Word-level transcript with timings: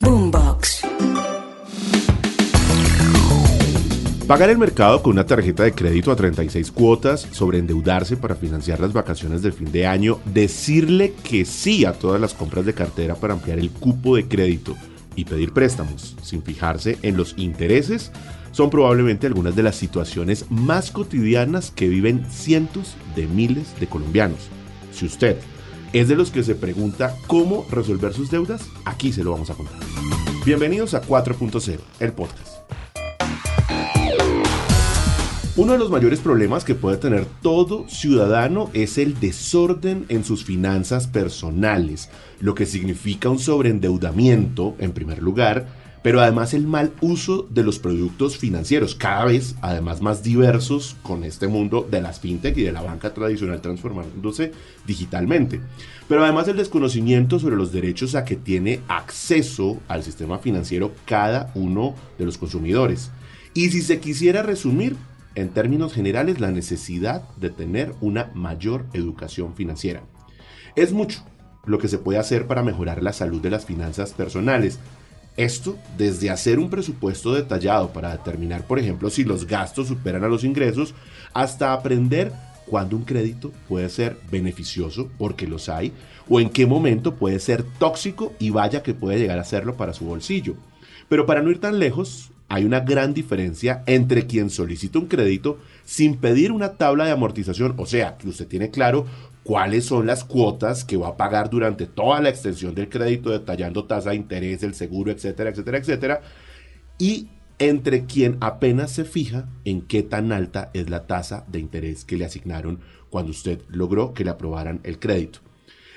Boombox. 0.00 0.82
Pagar 4.26 4.50
el 4.50 4.58
mercado 4.58 5.02
con 5.02 5.12
una 5.12 5.26
tarjeta 5.26 5.64
de 5.64 5.72
crédito 5.72 6.10
a 6.10 6.16
36 6.16 6.70
cuotas, 6.72 7.28
sobreendeudarse 7.30 8.16
para 8.16 8.34
financiar 8.34 8.80
las 8.80 8.92
vacaciones 8.92 9.42
del 9.42 9.52
fin 9.52 9.70
de 9.70 9.86
año, 9.86 10.18
decirle 10.24 11.12
que 11.22 11.44
sí 11.44 11.84
a 11.84 11.92
todas 11.92 12.20
las 12.20 12.34
compras 12.34 12.64
de 12.64 12.74
cartera 12.74 13.14
para 13.14 13.34
ampliar 13.34 13.58
el 13.58 13.70
cupo 13.70 14.16
de 14.16 14.26
crédito 14.26 14.74
y 15.14 15.26
pedir 15.26 15.52
préstamos 15.52 16.16
sin 16.22 16.42
fijarse 16.42 16.98
en 17.02 17.16
los 17.16 17.34
intereses 17.36 18.10
son 18.50 18.70
probablemente 18.70 19.26
algunas 19.26 19.54
de 19.56 19.62
las 19.62 19.76
situaciones 19.76 20.46
más 20.50 20.90
cotidianas 20.90 21.70
que 21.70 21.88
viven 21.88 22.24
cientos 22.30 22.96
de 23.14 23.26
miles 23.26 23.78
de 23.78 23.86
colombianos. 23.86 24.48
Si 24.92 25.06
usted 25.06 25.36
es 25.94 26.08
de 26.08 26.16
los 26.16 26.32
que 26.32 26.42
se 26.42 26.56
pregunta 26.56 27.16
cómo 27.28 27.64
resolver 27.70 28.12
sus 28.12 28.28
deudas, 28.28 28.68
aquí 28.84 29.12
se 29.12 29.22
lo 29.22 29.30
vamos 29.30 29.50
a 29.50 29.54
contar. 29.54 29.78
Bienvenidos 30.44 30.92
a 30.92 31.00
4.0, 31.00 31.78
el 32.00 32.12
podcast. 32.12 32.48
Uno 35.56 35.74
de 35.74 35.78
los 35.78 35.90
mayores 35.90 36.18
problemas 36.18 36.64
que 36.64 36.74
puede 36.74 36.96
tener 36.96 37.26
todo 37.42 37.88
ciudadano 37.88 38.70
es 38.74 38.98
el 38.98 39.20
desorden 39.20 40.04
en 40.08 40.24
sus 40.24 40.44
finanzas 40.44 41.06
personales, 41.06 42.10
lo 42.40 42.56
que 42.56 42.66
significa 42.66 43.30
un 43.30 43.38
sobreendeudamiento, 43.38 44.74
en 44.80 44.90
primer 44.90 45.22
lugar, 45.22 45.68
pero 46.04 46.20
además 46.20 46.52
el 46.52 46.66
mal 46.66 46.92
uso 47.00 47.48
de 47.50 47.62
los 47.62 47.78
productos 47.78 48.36
financieros, 48.36 48.94
cada 48.94 49.24
vez 49.24 49.56
además 49.62 50.02
más 50.02 50.22
diversos 50.22 50.96
con 51.02 51.24
este 51.24 51.48
mundo 51.48 51.88
de 51.90 52.02
las 52.02 52.20
fintech 52.20 52.58
y 52.58 52.62
de 52.62 52.72
la 52.72 52.82
banca 52.82 53.14
tradicional 53.14 53.62
transformándose 53.62 54.52
digitalmente. 54.86 55.62
Pero 56.06 56.22
además 56.22 56.46
el 56.48 56.58
desconocimiento 56.58 57.38
sobre 57.38 57.56
los 57.56 57.72
derechos 57.72 58.14
a 58.16 58.26
que 58.26 58.36
tiene 58.36 58.80
acceso 58.86 59.80
al 59.88 60.02
sistema 60.02 60.38
financiero 60.40 60.92
cada 61.06 61.50
uno 61.54 61.94
de 62.18 62.26
los 62.26 62.36
consumidores. 62.36 63.10
Y 63.54 63.70
si 63.70 63.80
se 63.80 63.98
quisiera 63.98 64.42
resumir, 64.42 64.96
en 65.34 65.48
términos 65.48 65.94
generales, 65.94 66.38
la 66.38 66.50
necesidad 66.50 67.22
de 67.38 67.48
tener 67.48 67.94
una 68.02 68.30
mayor 68.34 68.84
educación 68.92 69.54
financiera. 69.54 70.02
Es 70.76 70.92
mucho 70.92 71.24
lo 71.64 71.78
que 71.78 71.88
se 71.88 71.96
puede 71.96 72.18
hacer 72.18 72.46
para 72.46 72.62
mejorar 72.62 73.02
la 73.02 73.14
salud 73.14 73.40
de 73.40 73.48
las 73.48 73.64
finanzas 73.64 74.12
personales, 74.12 74.78
esto 75.36 75.76
desde 75.98 76.30
hacer 76.30 76.58
un 76.58 76.70
presupuesto 76.70 77.34
detallado 77.34 77.92
para 77.92 78.12
determinar, 78.12 78.66
por 78.66 78.78
ejemplo, 78.78 79.10
si 79.10 79.24
los 79.24 79.46
gastos 79.46 79.88
superan 79.88 80.24
a 80.24 80.28
los 80.28 80.44
ingresos, 80.44 80.94
hasta 81.32 81.72
aprender 81.72 82.32
cuándo 82.66 82.96
un 82.96 83.04
crédito 83.04 83.52
puede 83.68 83.88
ser 83.88 84.16
beneficioso, 84.30 85.10
porque 85.18 85.46
los 85.46 85.68
hay, 85.68 85.92
o 86.28 86.40
en 86.40 86.50
qué 86.50 86.66
momento 86.66 87.16
puede 87.16 87.40
ser 87.40 87.62
tóxico 87.78 88.32
y 88.38 88.50
vaya 88.50 88.82
que 88.82 88.94
puede 88.94 89.18
llegar 89.18 89.38
a 89.38 89.44
serlo 89.44 89.76
para 89.76 89.92
su 89.92 90.04
bolsillo. 90.04 90.54
Pero 91.08 91.26
para 91.26 91.42
no 91.42 91.50
ir 91.50 91.60
tan 91.60 91.78
lejos, 91.78 92.30
hay 92.48 92.64
una 92.64 92.80
gran 92.80 93.14
diferencia 93.14 93.82
entre 93.86 94.26
quien 94.26 94.50
solicita 94.50 94.98
un 94.98 95.06
crédito 95.06 95.58
sin 95.84 96.16
pedir 96.16 96.52
una 96.52 96.74
tabla 96.74 97.04
de 97.04 97.10
amortización, 97.10 97.74
o 97.76 97.86
sea, 97.86 98.16
que 98.16 98.28
usted 98.28 98.46
tiene 98.46 98.70
claro 98.70 99.06
cuáles 99.44 99.84
son 99.84 100.06
las 100.06 100.24
cuotas 100.24 100.84
que 100.84 100.96
va 100.96 101.08
a 101.08 101.16
pagar 101.16 101.50
durante 101.50 101.86
toda 101.86 102.20
la 102.20 102.30
extensión 102.30 102.74
del 102.74 102.88
crédito, 102.88 103.30
detallando 103.30 103.84
tasa 103.84 104.10
de 104.10 104.16
interés, 104.16 104.62
el 104.62 104.74
seguro, 104.74 105.12
etcétera, 105.12 105.50
etcétera, 105.50 105.78
etcétera. 105.78 106.20
Y 106.98 107.28
entre 107.58 108.06
quien 108.06 108.38
apenas 108.40 108.90
se 108.90 109.04
fija 109.04 109.48
en 109.64 109.82
qué 109.82 110.02
tan 110.02 110.32
alta 110.32 110.70
es 110.74 110.90
la 110.90 111.06
tasa 111.06 111.44
de 111.46 111.60
interés 111.60 112.04
que 112.04 112.16
le 112.16 112.24
asignaron 112.24 112.80
cuando 113.10 113.30
usted 113.30 113.60
logró 113.68 114.12
que 114.14 114.24
le 114.24 114.30
aprobaran 114.30 114.80
el 114.82 114.98
crédito. 114.98 115.38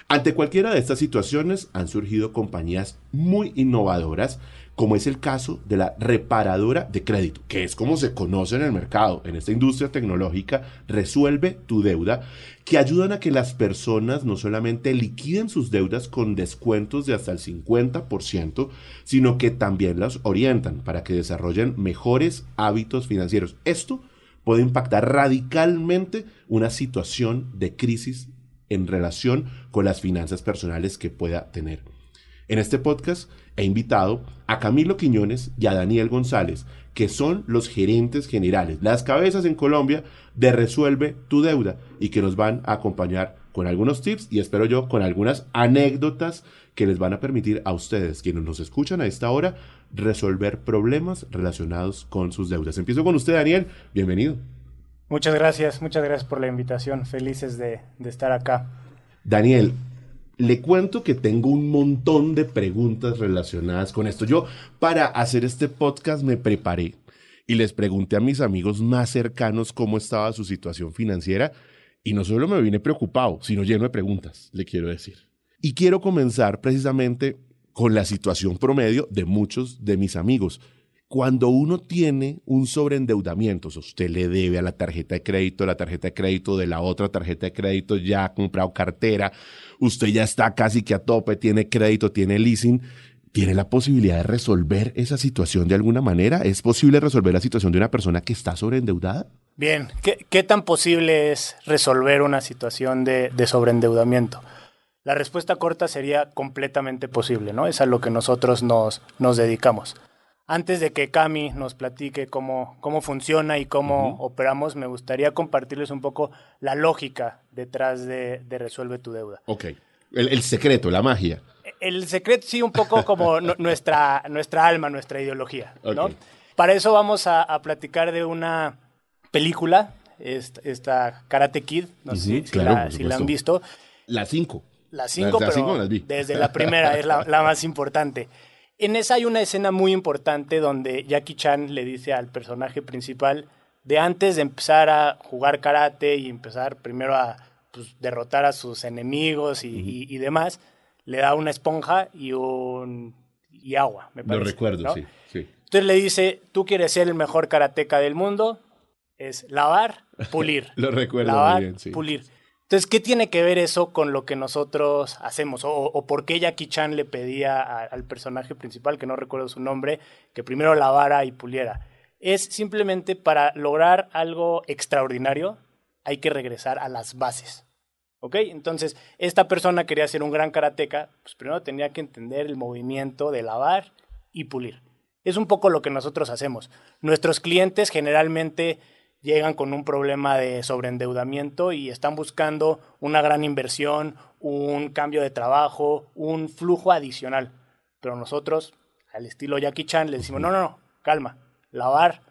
Ante 0.10 0.34
cualquiera 0.34 0.74
de 0.74 0.80
estas 0.80 1.00
situaciones 1.00 1.70
han 1.74 1.88
surgido 1.88 2.32
compañías 2.32 3.00
muy 3.12 3.54
innovadoras 3.56 4.40
como 4.78 4.96
es 4.96 5.08
el 5.08 5.20
caso 5.20 5.60
de 5.68 5.76
la 5.76 5.96
reparadora 5.98 6.84
de 6.84 7.04
crédito, 7.04 7.42
que 7.48 7.64
es 7.64 7.76
como 7.76 7.98
se 7.98 8.14
conoce 8.14 8.58
en 8.58 8.62
el 8.62 8.72
mercado, 8.72 9.24
en 9.26 9.36
esta 9.36 9.52
industria 9.52 9.92
tecnológica, 9.92 10.68
resuelve 10.88 11.58
tu 11.66 11.82
deuda, 11.82 12.30
que 12.64 12.78
ayudan 12.78 13.12
a 13.12 13.20
que 13.20 13.32
las 13.32 13.56
personas 13.56 14.24
no 14.24 14.38
solamente 14.38 14.94
liquiden 14.94 15.50
sus 15.50 15.72
deudas 15.72 16.08
con 16.08 16.36
descuentos 16.36 17.08
de 17.08 17.16
hasta 17.16 17.32
el 17.32 17.40
50%, 17.40 18.70
sino 19.04 19.40
que 19.40 19.50
también 19.50 20.00
las 20.00 20.20
orientan 20.22 20.84
para 20.84 21.04
que 21.04 21.14
desarrollen 21.14 21.74
mejores 21.76 22.46
hábitos 22.56 23.08
financieros. 23.08 23.56
Esto 23.66 24.04
puede 24.44 24.62
impactar 24.62 25.12
radicalmente 25.12 26.28
una 26.48 26.70
situación 26.70 27.50
de 27.56 27.76
crisis 27.76 28.28
en 28.70 28.86
relación 28.86 29.46
con 29.72 29.86
las 29.86 30.02
finanzas 30.02 30.44
personales 30.44 31.00
que 31.00 31.10
pueda 31.10 31.52
tener. 31.52 31.82
En 32.48 32.60
este 32.60 32.78
podcast 32.78 33.28
he 33.58 33.66
invitado 33.66 34.22
a 34.48 34.60
Camilo 34.60 34.96
Quiñones 34.96 35.52
y 35.60 35.68
a 35.68 35.74
Daniel 35.74 36.08
González, 36.08 36.66
que 36.94 37.10
son 37.10 37.44
los 37.48 37.70
gerentes 37.70 38.28
generales, 38.28 38.80
las 38.82 39.04
cabezas 39.04 39.46
en 39.46 39.56
Colombia 39.56 40.04
de 40.36 40.52
Resuelve 40.52 41.16
tu 41.28 41.42
deuda 41.42 41.78
y 42.00 42.10
que 42.10 42.22
nos 42.22 42.36
van 42.36 42.62
a 42.66 42.74
acompañar 42.74 43.36
con 43.52 43.68
algunos 43.68 44.02
tips 44.02 44.28
y 44.32 44.40
espero 44.40 44.66
yo 44.66 44.88
con 44.88 45.02
algunas 45.02 45.48
anécdotas 45.54 46.44
que 46.76 46.86
les 46.86 47.00
van 47.00 47.14
a 47.14 47.20
permitir 47.20 47.62
a 47.66 47.74
ustedes, 47.74 48.22
quienes 48.22 48.44
nos 48.44 48.60
escuchan 48.60 49.02
a 49.02 49.08
esta 49.08 49.32
hora, 49.32 49.56
resolver 49.94 50.60
problemas 50.60 51.26
relacionados 51.32 52.06
con 52.10 52.32
sus 52.32 52.50
deudas. 52.50 52.78
Empiezo 52.78 53.04
con 53.04 53.16
usted, 53.16 53.34
Daniel. 53.34 53.68
Bienvenido. 53.94 54.38
Muchas 55.10 55.34
gracias, 55.34 55.82
muchas 55.82 56.04
gracias 56.04 56.28
por 56.28 56.40
la 56.40 56.48
invitación. 56.48 57.06
Felices 57.06 57.58
de, 57.58 57.82
de 57.98 58.10
estar 58.10 58.32
acá. 58.32 58.68
Daniel, 59.24 59.74
le 60.38 60.62
cuento 60.62 61.04
que 61.04 61.16
tengo 61.16 61.50
un 61.50 61.70
montón 61.70 62.36
de 62.36 62.46
preguntas 62.46 63.18
relacionadas 63.18 63.92
con 63.92 64.08
esto. 64.08 64.26
Yo, 64.26 64.46
para 64.80 65.06
hacer 65.06 65.44
este 65.44 65.68
podcast, 65.68 66.24
me 66.24 66.38
preparé 66.38 66.96
y 67.48 67.56
les 67.56 67.74
pregunté 67.74 68.16
a 68.16 68.20
mis 68.20 68.42
amigos 68.42 68.82
más 68.82 69.10
cercanos 69.10 69.74
cómo 69.74 69.98
estaba 69.98 70.34
su 70.34 70.44
situación 70.44 70.94
financiera 70.94 71.54
y 72.04 72.14
no 72.14 72.24
solo 72.24 72.48
me 72.48 72.62
vine 72.62 72.80
preocupado, 72.80 73.40
sino 73.42 73.64
lleno 73.64 73.84
de 73.84 73.90
preguntas, 73.90 74.50
le 74.54 74.66
quiero 74.66 74.90
decir. 74.90 75.18
Y 75.62 75.74
quiero 75.74 76.02
comenzar 76.02 76.62
precisamente 76.62 77.38
con 77.74 77.96
la 77.96 78.06
situación 78.06 78.58
promedio 78.58 79.08
de 79.12 79.26
muchos 79.26 79.84
de 79.84 79.98
mis 79.98 80.16
amigos. 80.16 80.62
Cuando 81.10 81.48
uno 81.48 81.80
tiene 81.80 82.42
un 82.46 82.68
sobreendeudamiento, 82.68 83.70
usted 83.70 84.10
le 84.10 84.28
debe 84.28 84.60
a 84.60 84.62
la 84.62 84.74
tarjeta 84.74 85.16
de 85.16 85.24
crédito, 85.24 85.66
la 85.66 85.78
tarjeta 85.78 86.10
de 86.10 86.14
crédito 86.14 86.58
de 86.58 86.68
la 86.68 86.82
otra 86.82 87.08
tarjeta 87.08 87.46
de 87.46 87.54
crédito, 87.54 87.96
ya 87.96 88.26
ha 88.26 88.34
comprado 88.34 88.74
cartera, 88.74 89.32
usted 89.80 90.08
ya 90.08 90.24
está 90.24 90.54
casi 90.54 90.84
que 90.84 90.94
a 90.94 91.00
tope, 91.00 91.38
tiene 91.38 91.70
crédito, 91.70 92.12
tiene 92.12 92.38
leasing, 92.40 92.82
¿tiene 93.32 93.54
la 93.54 93.70
posibilidad 93.70 94.18
de 94.18 94.24
resolver 94.24 94.92
esa 94.98 95.18
situación 95.18 95.70
de 95.70 95.76
alguna 95.76 96.02
manera? 96.02 96.42
¿Es 96.42 96.62
posible 96.62 97.00
resolver 97.00 97.34
la 97.34 97.40
situación 97.40 97.72
de 97.72 97.78
una 97.78 97.92
persona 97.92 98.20
que 98.20 98.34
está 98.34 98.58
sobreendeudada? 98.58 99.28
Bien, 99.56 99.88
¿qué, 100.02 100.44
tan 100.44 100.64
posible 100.64 101.32
es 101.32 101.56
resolver 101.66 102.22
una 102.22 102.42
situación 102.42 103.06
de, 103.06 103.30
de 103.30 103.48
sobreendeudamiento? 103.48 104.42
La 105.06 105.16
respuesta 105.16 105.56
corta 105.56 105.88
sería 105.88 106.32
completamente 106.32 107.08
posible, 107.08 107.54
¿no? 107.54 107.66
Es 107.66 107.80
a 107.80 107.86
lo 107.86 108.02
que 108.02 108.10
nosotros 108.10 108.62
nos, 108.62 109.02
nos 109.20 109.38
dedicamos. 109.38 109.96
Antes 110.50 110.80
de 110.80 110.94
que 110.94 111.12
Cami 111.12 111.50
nos 111.50 111.74
platique 111.74 112.28
cómo, 112.28 112.78
cómo 112.80 113.02
funciona 113.02 113.58
y 113.58 113.66
cómo 113.66 114.16
operamos, 114.22 114.78
me 114.78 114.88
gustaría 114.88 115.32
compartirles 115.32 115.92
un 115.92 116.00
poco 116.00 116.32
la 116.62 116.74
lógica 116.74 117.42
detrás 117.52 118.06
de, 118.06 118.42
Resuelve 118.50 118.98
tu 118.98 119.12
deuda. 119.12 119.42
Ok. 119.46 119.66
El, 120.14 120.42
secreto, 120.42 120.90
la 120.90 121.02
magia. 121.02 121.42
El 121.82 122.08
secreto, 122.08 122.48
sí, 122.48 122.62
un 122.62 122.72
poco 122.72 123.04
como 123.04 123.42
nuestra, 123.58 124.24
nuestra 124.30 124.66
alma, 124.66 124.90
nuestra 124.90 125.22
ideología. 125.22 125.74
¿no? 125.84 126.12
Para 126.56 126.72
eso 126.72 126.94
vamos 126.94 127.28
a, 127.28 127.62
platicar 127.62 128.14
de 128.14 128.24
una 128.24 128.78
película, 129.32 129.96
esta, 130.18 131.24
Karate 131.28 131.64
Kid, 131.64 131.88
no 132.06 132.16
sé 132.16 132.48
si, 132.48 132.58
la, 132.58 132.90
han 133.12 133.26
visto. 133.26 133.62
La 134.06 134.26
5. 134.26 134.64
La 134.92 135.10
5, 135.10 135.40
pero 135.40 135.88
desde 135.90 136.36
la 136.36 136.54
primera 136.54 136.98
es 136.98 137.06
la, 137.06 137.26
la 137.26 137.44
más 137.44 137.66
importante. 137.66 138.30
En 138.80 138.96
esa 138.96 139.16
hay 139.16 139.26
una 139.26 139.42
escena 139.42 139.72
muy 139.72 139.92
importante 139.92 140.60
donde 140.60 141.04
Jackie 141.04 141.36
Chan 141.36 141.74
le 141.74 141.84
dice 141.84 142.14
al 142.14 142.28
personaje 142.28 142.82
principal 142.82 143.46
de 143.84 143.98
antes 143.98 144.36
de 144.36 144.44
empezar 144.44 144.90
a 144.90 145.18
jugar 145.24 145.62
karate 145.62 146.18
y 146.18 146.30
empezar 146.30 146.76
primero 146.76 147.16
a 147.16 147.38
pues, 147.72 147.96
derrotar 148.00 148.46
a 148.46 148.52
sus 148.52 148.84
enemigos 148.84 149.64
y, 149.64 150.18
demás, 150.18 150.60
le 151.06 151.18
da 151.20 151.34
una 151.34 151.50
esponja 151.50 152.10
y 152.14 152.34
un, 152.34 153.16
y 153.50 153.76
agua, 153.76 154.12
me 154.14 154.24
parece. 154.24 154.44
Lo 154.44 154.52
recuerdo, 154.52 154.84
¿no? 154.84 154.94
sí, 154.94 155.06
sí. 155.32 155.48
Entonces 155.64 155.86
le 155.86 155.94
dice, 155.96 156.42
tú 156.52 156.66
quieres 156.66 156.92
ser 156.92 157.08
el 157.08 157.14
mejor 157.14 157.48
karateca 157.48 158.00
del 158.00 158.14
mundo, 158.14 158.60
es 159.18 159.46
lavar, 159.50 160.04
pulir. 160.32 160.72
Lo 160.76 160.92
recuerdo 160.92 161.32
muy 161.32 161.38
lavar, 161.38 161.62
bien, 161.62 161.80
sí. 161.80 161.92
pulir. 161.92 162.24
Entonces, 162.68 162.86
¿qué 162.86 163.00
tiene 163.00 163.30
que 163.30 163.44
ver 163.44 163.58
eso 163.58 163.94
con 163.94 164.12
lo 164.12 164.26
que 164.26 164.36
nosotros 164.36 165.18
hacemos? 165.22 165.64
O, 165.64 165.72
o 165.72 166.06
por 166.06 166.26
qué 166.26 166.38
Jackie 166.38 166.68
Chan 166.68 166.98
le 166.98 167.06
pedía 167.06 167.62
al 167.62 168.04
personaje 168.04 168.56
principal, 168.56 168.98
que 168.98 169.06
no 169.06 169.16
recuerdo 169.16 169.48
su 169.48 169.62
nombre, 169.62 170.02
que 170.34 170.44
primero 170.44 170.76
lavara 170.76 171.24
y 171.24 171.32
puliera? 171.32 171.88
Es 172.20 172.44
simplemente 172.44 173.16
para 173.16 173.54
lograr 173.56 174.10
algo 174.12 174.64
extraordinario, 174.68 175.58
hay 176.04 176.18
que 176.18 176.30
regresar 176.30 176.78
a 176.78 176.90
las 176.90 177.14
bases. 177.14 177.66
¿Ok? 178.20 178.36
Entonces, 178.36 178.98
esta 179.18 179.48
persona 179.48 179.86
quería 179.86 180.06
ser 180.10 180.22
un 180.22 180.32
gran 180.32 180.52
karateca, 180.52 181.12
pues 181.24 181.36
primero 181.36 181.62
tenía 181.62 181.94
que 181.94 182.02
entender 182.02 182.48
el 182.48 182.58
movimiento 182.58 183.32
de 183.32 183.44
lavar 183.44 183.94
y 184.34 184.44
pulir. 184.46 184.82
Es 185.24 185.38
un 185.38 185.48
poco 185.48 185.70
lo 185.70 185.82
que 185.82 185.90
nosotros 185.90 186.30
hacemos. 186.30 186.70
Nuestros 187.00 187.40
clientes 187.40 187.92
generalmente 187.92 188.80
llegan 189.22 189.54
con 189.54 189.74
un 189.74 189.84
problema 189.84 190.38
de 190.38 190.64
sobreendeudamiento 190.64 191.72
y 191.74 191.90
están 191.90 192.16
buscando 192.16 192.80
una 193.00 193.22
gran 193.22 193.44
inversión, 193.44 194.16
un 194.40 194.90
cambio 194.90 195.22
de 195.22 195.30
trabajo, 195.30 196.12
un 196.16 196.50
flujo 196.50 196.92
adicional. 196.92 197.52
Pero 198.00 198.16
nosotros, 198.16 198.74
al 199.14 199.26
estilo 199.26 199.58
Jackie 199.58 199.86
Chan, 199.86 200.12
le 200.12 200.18
decimos, 200.18 200.42
no, 200.42 200.52
no, 200.52 200.60
no, 200.62 200.80
calma, 201.04 201.38
lavar, 201.72 202.22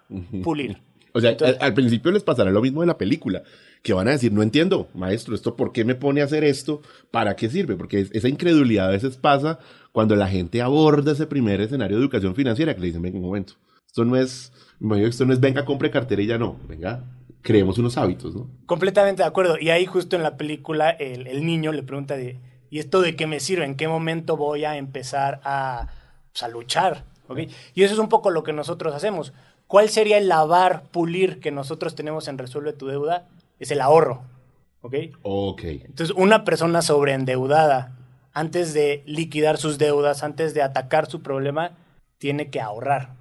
pulir. 0.43 0.79
O 1.17 1.21
sea, 1.21 1.31
Entonces- 1.31 1.57
al, 1.61 1.69
al 1.69 1.73
principio 1.75 2.13
les 2.13 2.23
pasará 2.23 2.51
lo 2.51 2.61
mismo 2.61 2.83
de 2.83 2.89
la 2.89 2.99
película, 2.99 3.43
que 3.83 3.95
van 3.95 4.07
a 4.07 4.11
decir, 4.11 4.31
no 4.33 4.43
entiendo, 4.43 4.89
maestro, 4.93 5.35
esto 5.35 5.57
por 5.57 5.73
qué 5.73 5.83
me 5.83 5.95
pone 5.95 6.21
a 6.21 6.25
hacer 6.25 6.45
esto, 6.45 6.83
para 7.11 7.35
qué 7.37 7.49
sirve, 7.49 7.75
porque 7.75 8.01
es- 8.01 8.11
esa 8.13 8.29
incredulidad 8.29 8.89
a 8.89 8.91
veces 8.91 9.17
pasa 9.17 9.59
cuando 9.93 10.15
la 10.15 10.29
gente 10.29 10.61
aborda 10.61 11.13
ese 11.13 11.27
primer 11.27 11.63
escenario 11.63 11.97
de 11.97 12.03
educación 12.03 12.35
financiera, 12.35 12.75
que 12.75 12.81
le 12.83 12.89
dicen, 12.89 13.01
venga 13.01 13.17
un 13.17 13.25
momento, 13.25 13.55
esto 13.87 14.05
no 14.05 14.15
es, 14.15 14.53
imagino 14.81 15.07
que 15.07 15.11
esto 15.11 15.27
no 15.27 15.33
es 15.33 15.41
venga, 15.41 15.65
compre 15.65 15.91
cartera 15.91 16.23
y 16.23 16.27
ya 16.27 16.39
no, 16.39 16.57
venga, 16.69 17.05
creemos 17.43 17.79
unos 17.79 17.97
hábitos, 17.97 18.35
¿no? 18.35 18.49
Completamente 18.67 19.23
de 19.23 19.29
acuerdo. 19.29 19.57
Y 19.59 19.71
ahí 19.71 19.87
justo 19.87 20.17
en 20.17 20.23
la 20.23 20.37
película 20.37 20.91
el, 20.91 21.27
el 21.27 21.47
niño 21.47 21.73
le 21.73 21.83
pregunta 21.83 22.17
de, 22.17 22.39
¿y 22.71 22.79
esto 22.79 23.01
de 23.01 23.17
qué 23.17 23.27
me 23.27 23.41
sirve? 23.41 23.65
¿En 23.65 23.77
qué 23.77 23.89
momento 23.89 24.37
voy 24.37 24.65
a 24.65 24.77
empezar 24.77 25.41
a, 25.45 25.89
pues, 26.33 26.43
a 26.43 26.49
luchar? 26.49 27.05
¿Ok? 27.29 27.41
Y 27.75 27.83
eso 27.83 27.95
es 27.95 28.01
un 28.01 28.09
poco 28.09 28.31
lo 28.31 28.43
que 28.43 28.53
nosotros 28.53 28.95
hacemos. 28.95 29.33
¿Cuál 29.67 29.89
sería 29.89 30.19
el 30.19 30.29
lavar, 30.29 30.85
pulir 30.91 31.41
que 31.41 31.51
nosotros 31.51 31.95
tenemos 31.95 32.29
en 32.29 32.39
Resuelve 32.39 32.73
tu 32.73 32.87
Deuda? 32.87 33.29
Es 33.59 33.71
el 33.71 33.81
ahorro. 33.81 34.23
¿Ok? 34.83 34.95
Ok, 35.23 35.63
Entonces, 35.65 36.15
una 36.17 36.45
persona 36.45 36.83
sobreendeudada, 36.83 37.97
antes 38.33 38.75
de 38.75 39.03
liquidar 39.07 39.57
sus 39.57 39.79
deudas, 39.79 40.23
antes 40.23 40.55
de 40.55 40.63
atacar 40.63 41.07
su 41.11 41.23
problema, 41.23 41.73
tiene 42.19 42.51
que 42.51 42.61
ahorrar. 42.61 43.16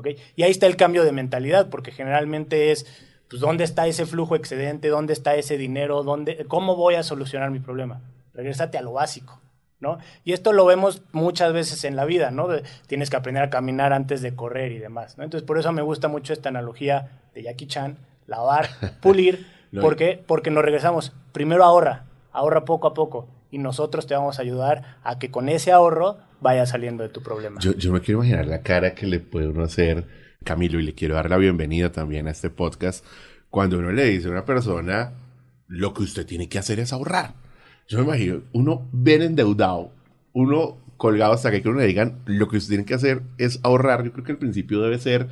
¿Ok? 0.00 0.08
Y 0.36 0.42
ahí 0.42 0.50
está 0.50 0.66
el 0.66 0.76
cambio 0.76 1.04
de 1.04 1.12
mentalidad, 1.12 1.70
porque 1.70 1.92
generalmente 1.92 2.72
es, 2.72 2.86
pues, 3.28 3.40
¿dónde 3.40 3.64
está 3.64 3.86
ese 3.86 4.04
flujo 4.06 4.34
excedente? 4.36 4.88
¿Dónde 4.88 5.12
está 5.12 5.34
ese 5.36 5.56
dinero? 5.56 6.02
¿Dónde, 6.02 6.44
¿Cómo 6.48 6.76
voy 6.76 6.96
a 6.96 7.02
solucionar 7.02 7.50
mi 7.50 7.60
problema? 7.60 8.00
Regrésate 8.34 8.76
a 8.78 8.82
lo 8.82 8.92
básico. 8.92 9.40
¿No? 9.82 9.96
Y 10.24 10.34
esto 10.34 10.52
lo 10.52 10.66
vemos 10.66 11.00
muchas 11.12 11.54
veces 11.54 11.84
en 11.84 11.96
la 11.96 12.04
vida, 12.04 12.30
¿no? 12.30 12.48
De- 12.48 12.62
tienes 12.86 13.08
que 13.08 13.16
aprender 13.16 13.42
a 13.42 13.48
caminar 13.48 13.94
antes 13.94 14.20
de 14.20 14.34
correr 14.36 14.72
y 14.72 14.78
demás, 14.78 15.16
¿no? 15.16 15.24
Entonces, 15.24 15.46
por 15.46 15.58
eso 15.58 15.72
me 15.72 15.80
gusta 15.80 16.06
mucho 16.06 16.34
esta 16.34 16.50
analogía 16.50 17.12
de 17.34 17.44
Jackie 17.44 17.66
Chan, 17.66 17.96
lavar, 18.26 18.68
pulir, 19.00 19.46
No, 19.72 19.80
¿por 19.80 19.96
qué? 19.96 20.22
Porque 20.26 20.50
nos 20.50 20.64
regresamos, 20.66 21.14
primero 21.32 21.64
ahorra, 21.64 22.04
ahorra 22.30 22.66
poco 22.66 22.88
a 22.88 22.92
poco, 22.92 23.26
y 23.50 23.58
nosotros 23.58 24.06
te 24.06 24.14
vamos 24.14 24.38
a 24.38 24.42
ayudar 24.42 24.98
a 25.02 25.18
que 25.18 25.30
con 25.30 25.48
ese 25.48 25.72
ahorro 25.72 26.18
vaya 26.40 26.66
saliendo 26.66 27.02
de 27.02 27.08
tu 27.08 27.22
problema. 27.22 27.60
Yo, 27.60 27.74
yo 27.74 27.92
me 27.92 28.00
quiero 28.00 28.20
imaginar 28.20 28.46
la 28.46 28.62
cara 28.62 28.94
que 28.94 29.06
le 29.06 29.20
puede 29.20 29.48
uno 29.48 29.64
hacer, 29.64 30.06
Camilo, 30.44 30.78
y 30.80 30.82
le 30.82 30.94
quiero 30.94 31.14
dar 31.14 31.28
la 31.28 31.36
bienvenida 31.36 31.92
también 31.92 32.28
a 32.28 32.30
este 32.30 32.50
podcast, 32.50 33.04
cuando 33.50 33.78
uno 33.78 33.92
le 33.92 34.04
dice 34.04 34.28
a 34.28 34.30
una 34.30 34.44
persona, 34.44 35.12
lo 35.66 35.92
que 35.92 36.02
usted 36.02 36.26
tiene 36.26 36.48
que 36.48 36.58
hacer 36.58 36.80
es 36.80 36.92
ahorrar. 36.92 37.34
Yo 37.88 37.98
me 37.98 38.04
imagino, 38.04 38.42
uno 38.52 38.88
bien 38.92 39.22
endeudado, 39.22 39.92
uno 40.32 40.78
colgado 40.96 41.32
hasta 41.32 41.50
que 41.50 41.68
uno 41.68 41.80
le 41.80 41.86
digan, 41.86 42.22
lo 42.26 42.48
que 42.48 42.58
usted 42.58 42.70
tiene 42.70 42.84
que 42.84 42.94
hacer 42.94 43.22
es 43.38 43.58
ahorrar. 43.62 44.04
Yo 44.04 44.12
creo 44.12 44.24
que 44.24 44.32
al 44.32 44.38
principio 44.38 44.80
debe 44.80 44.98
ser, 44.98 45.28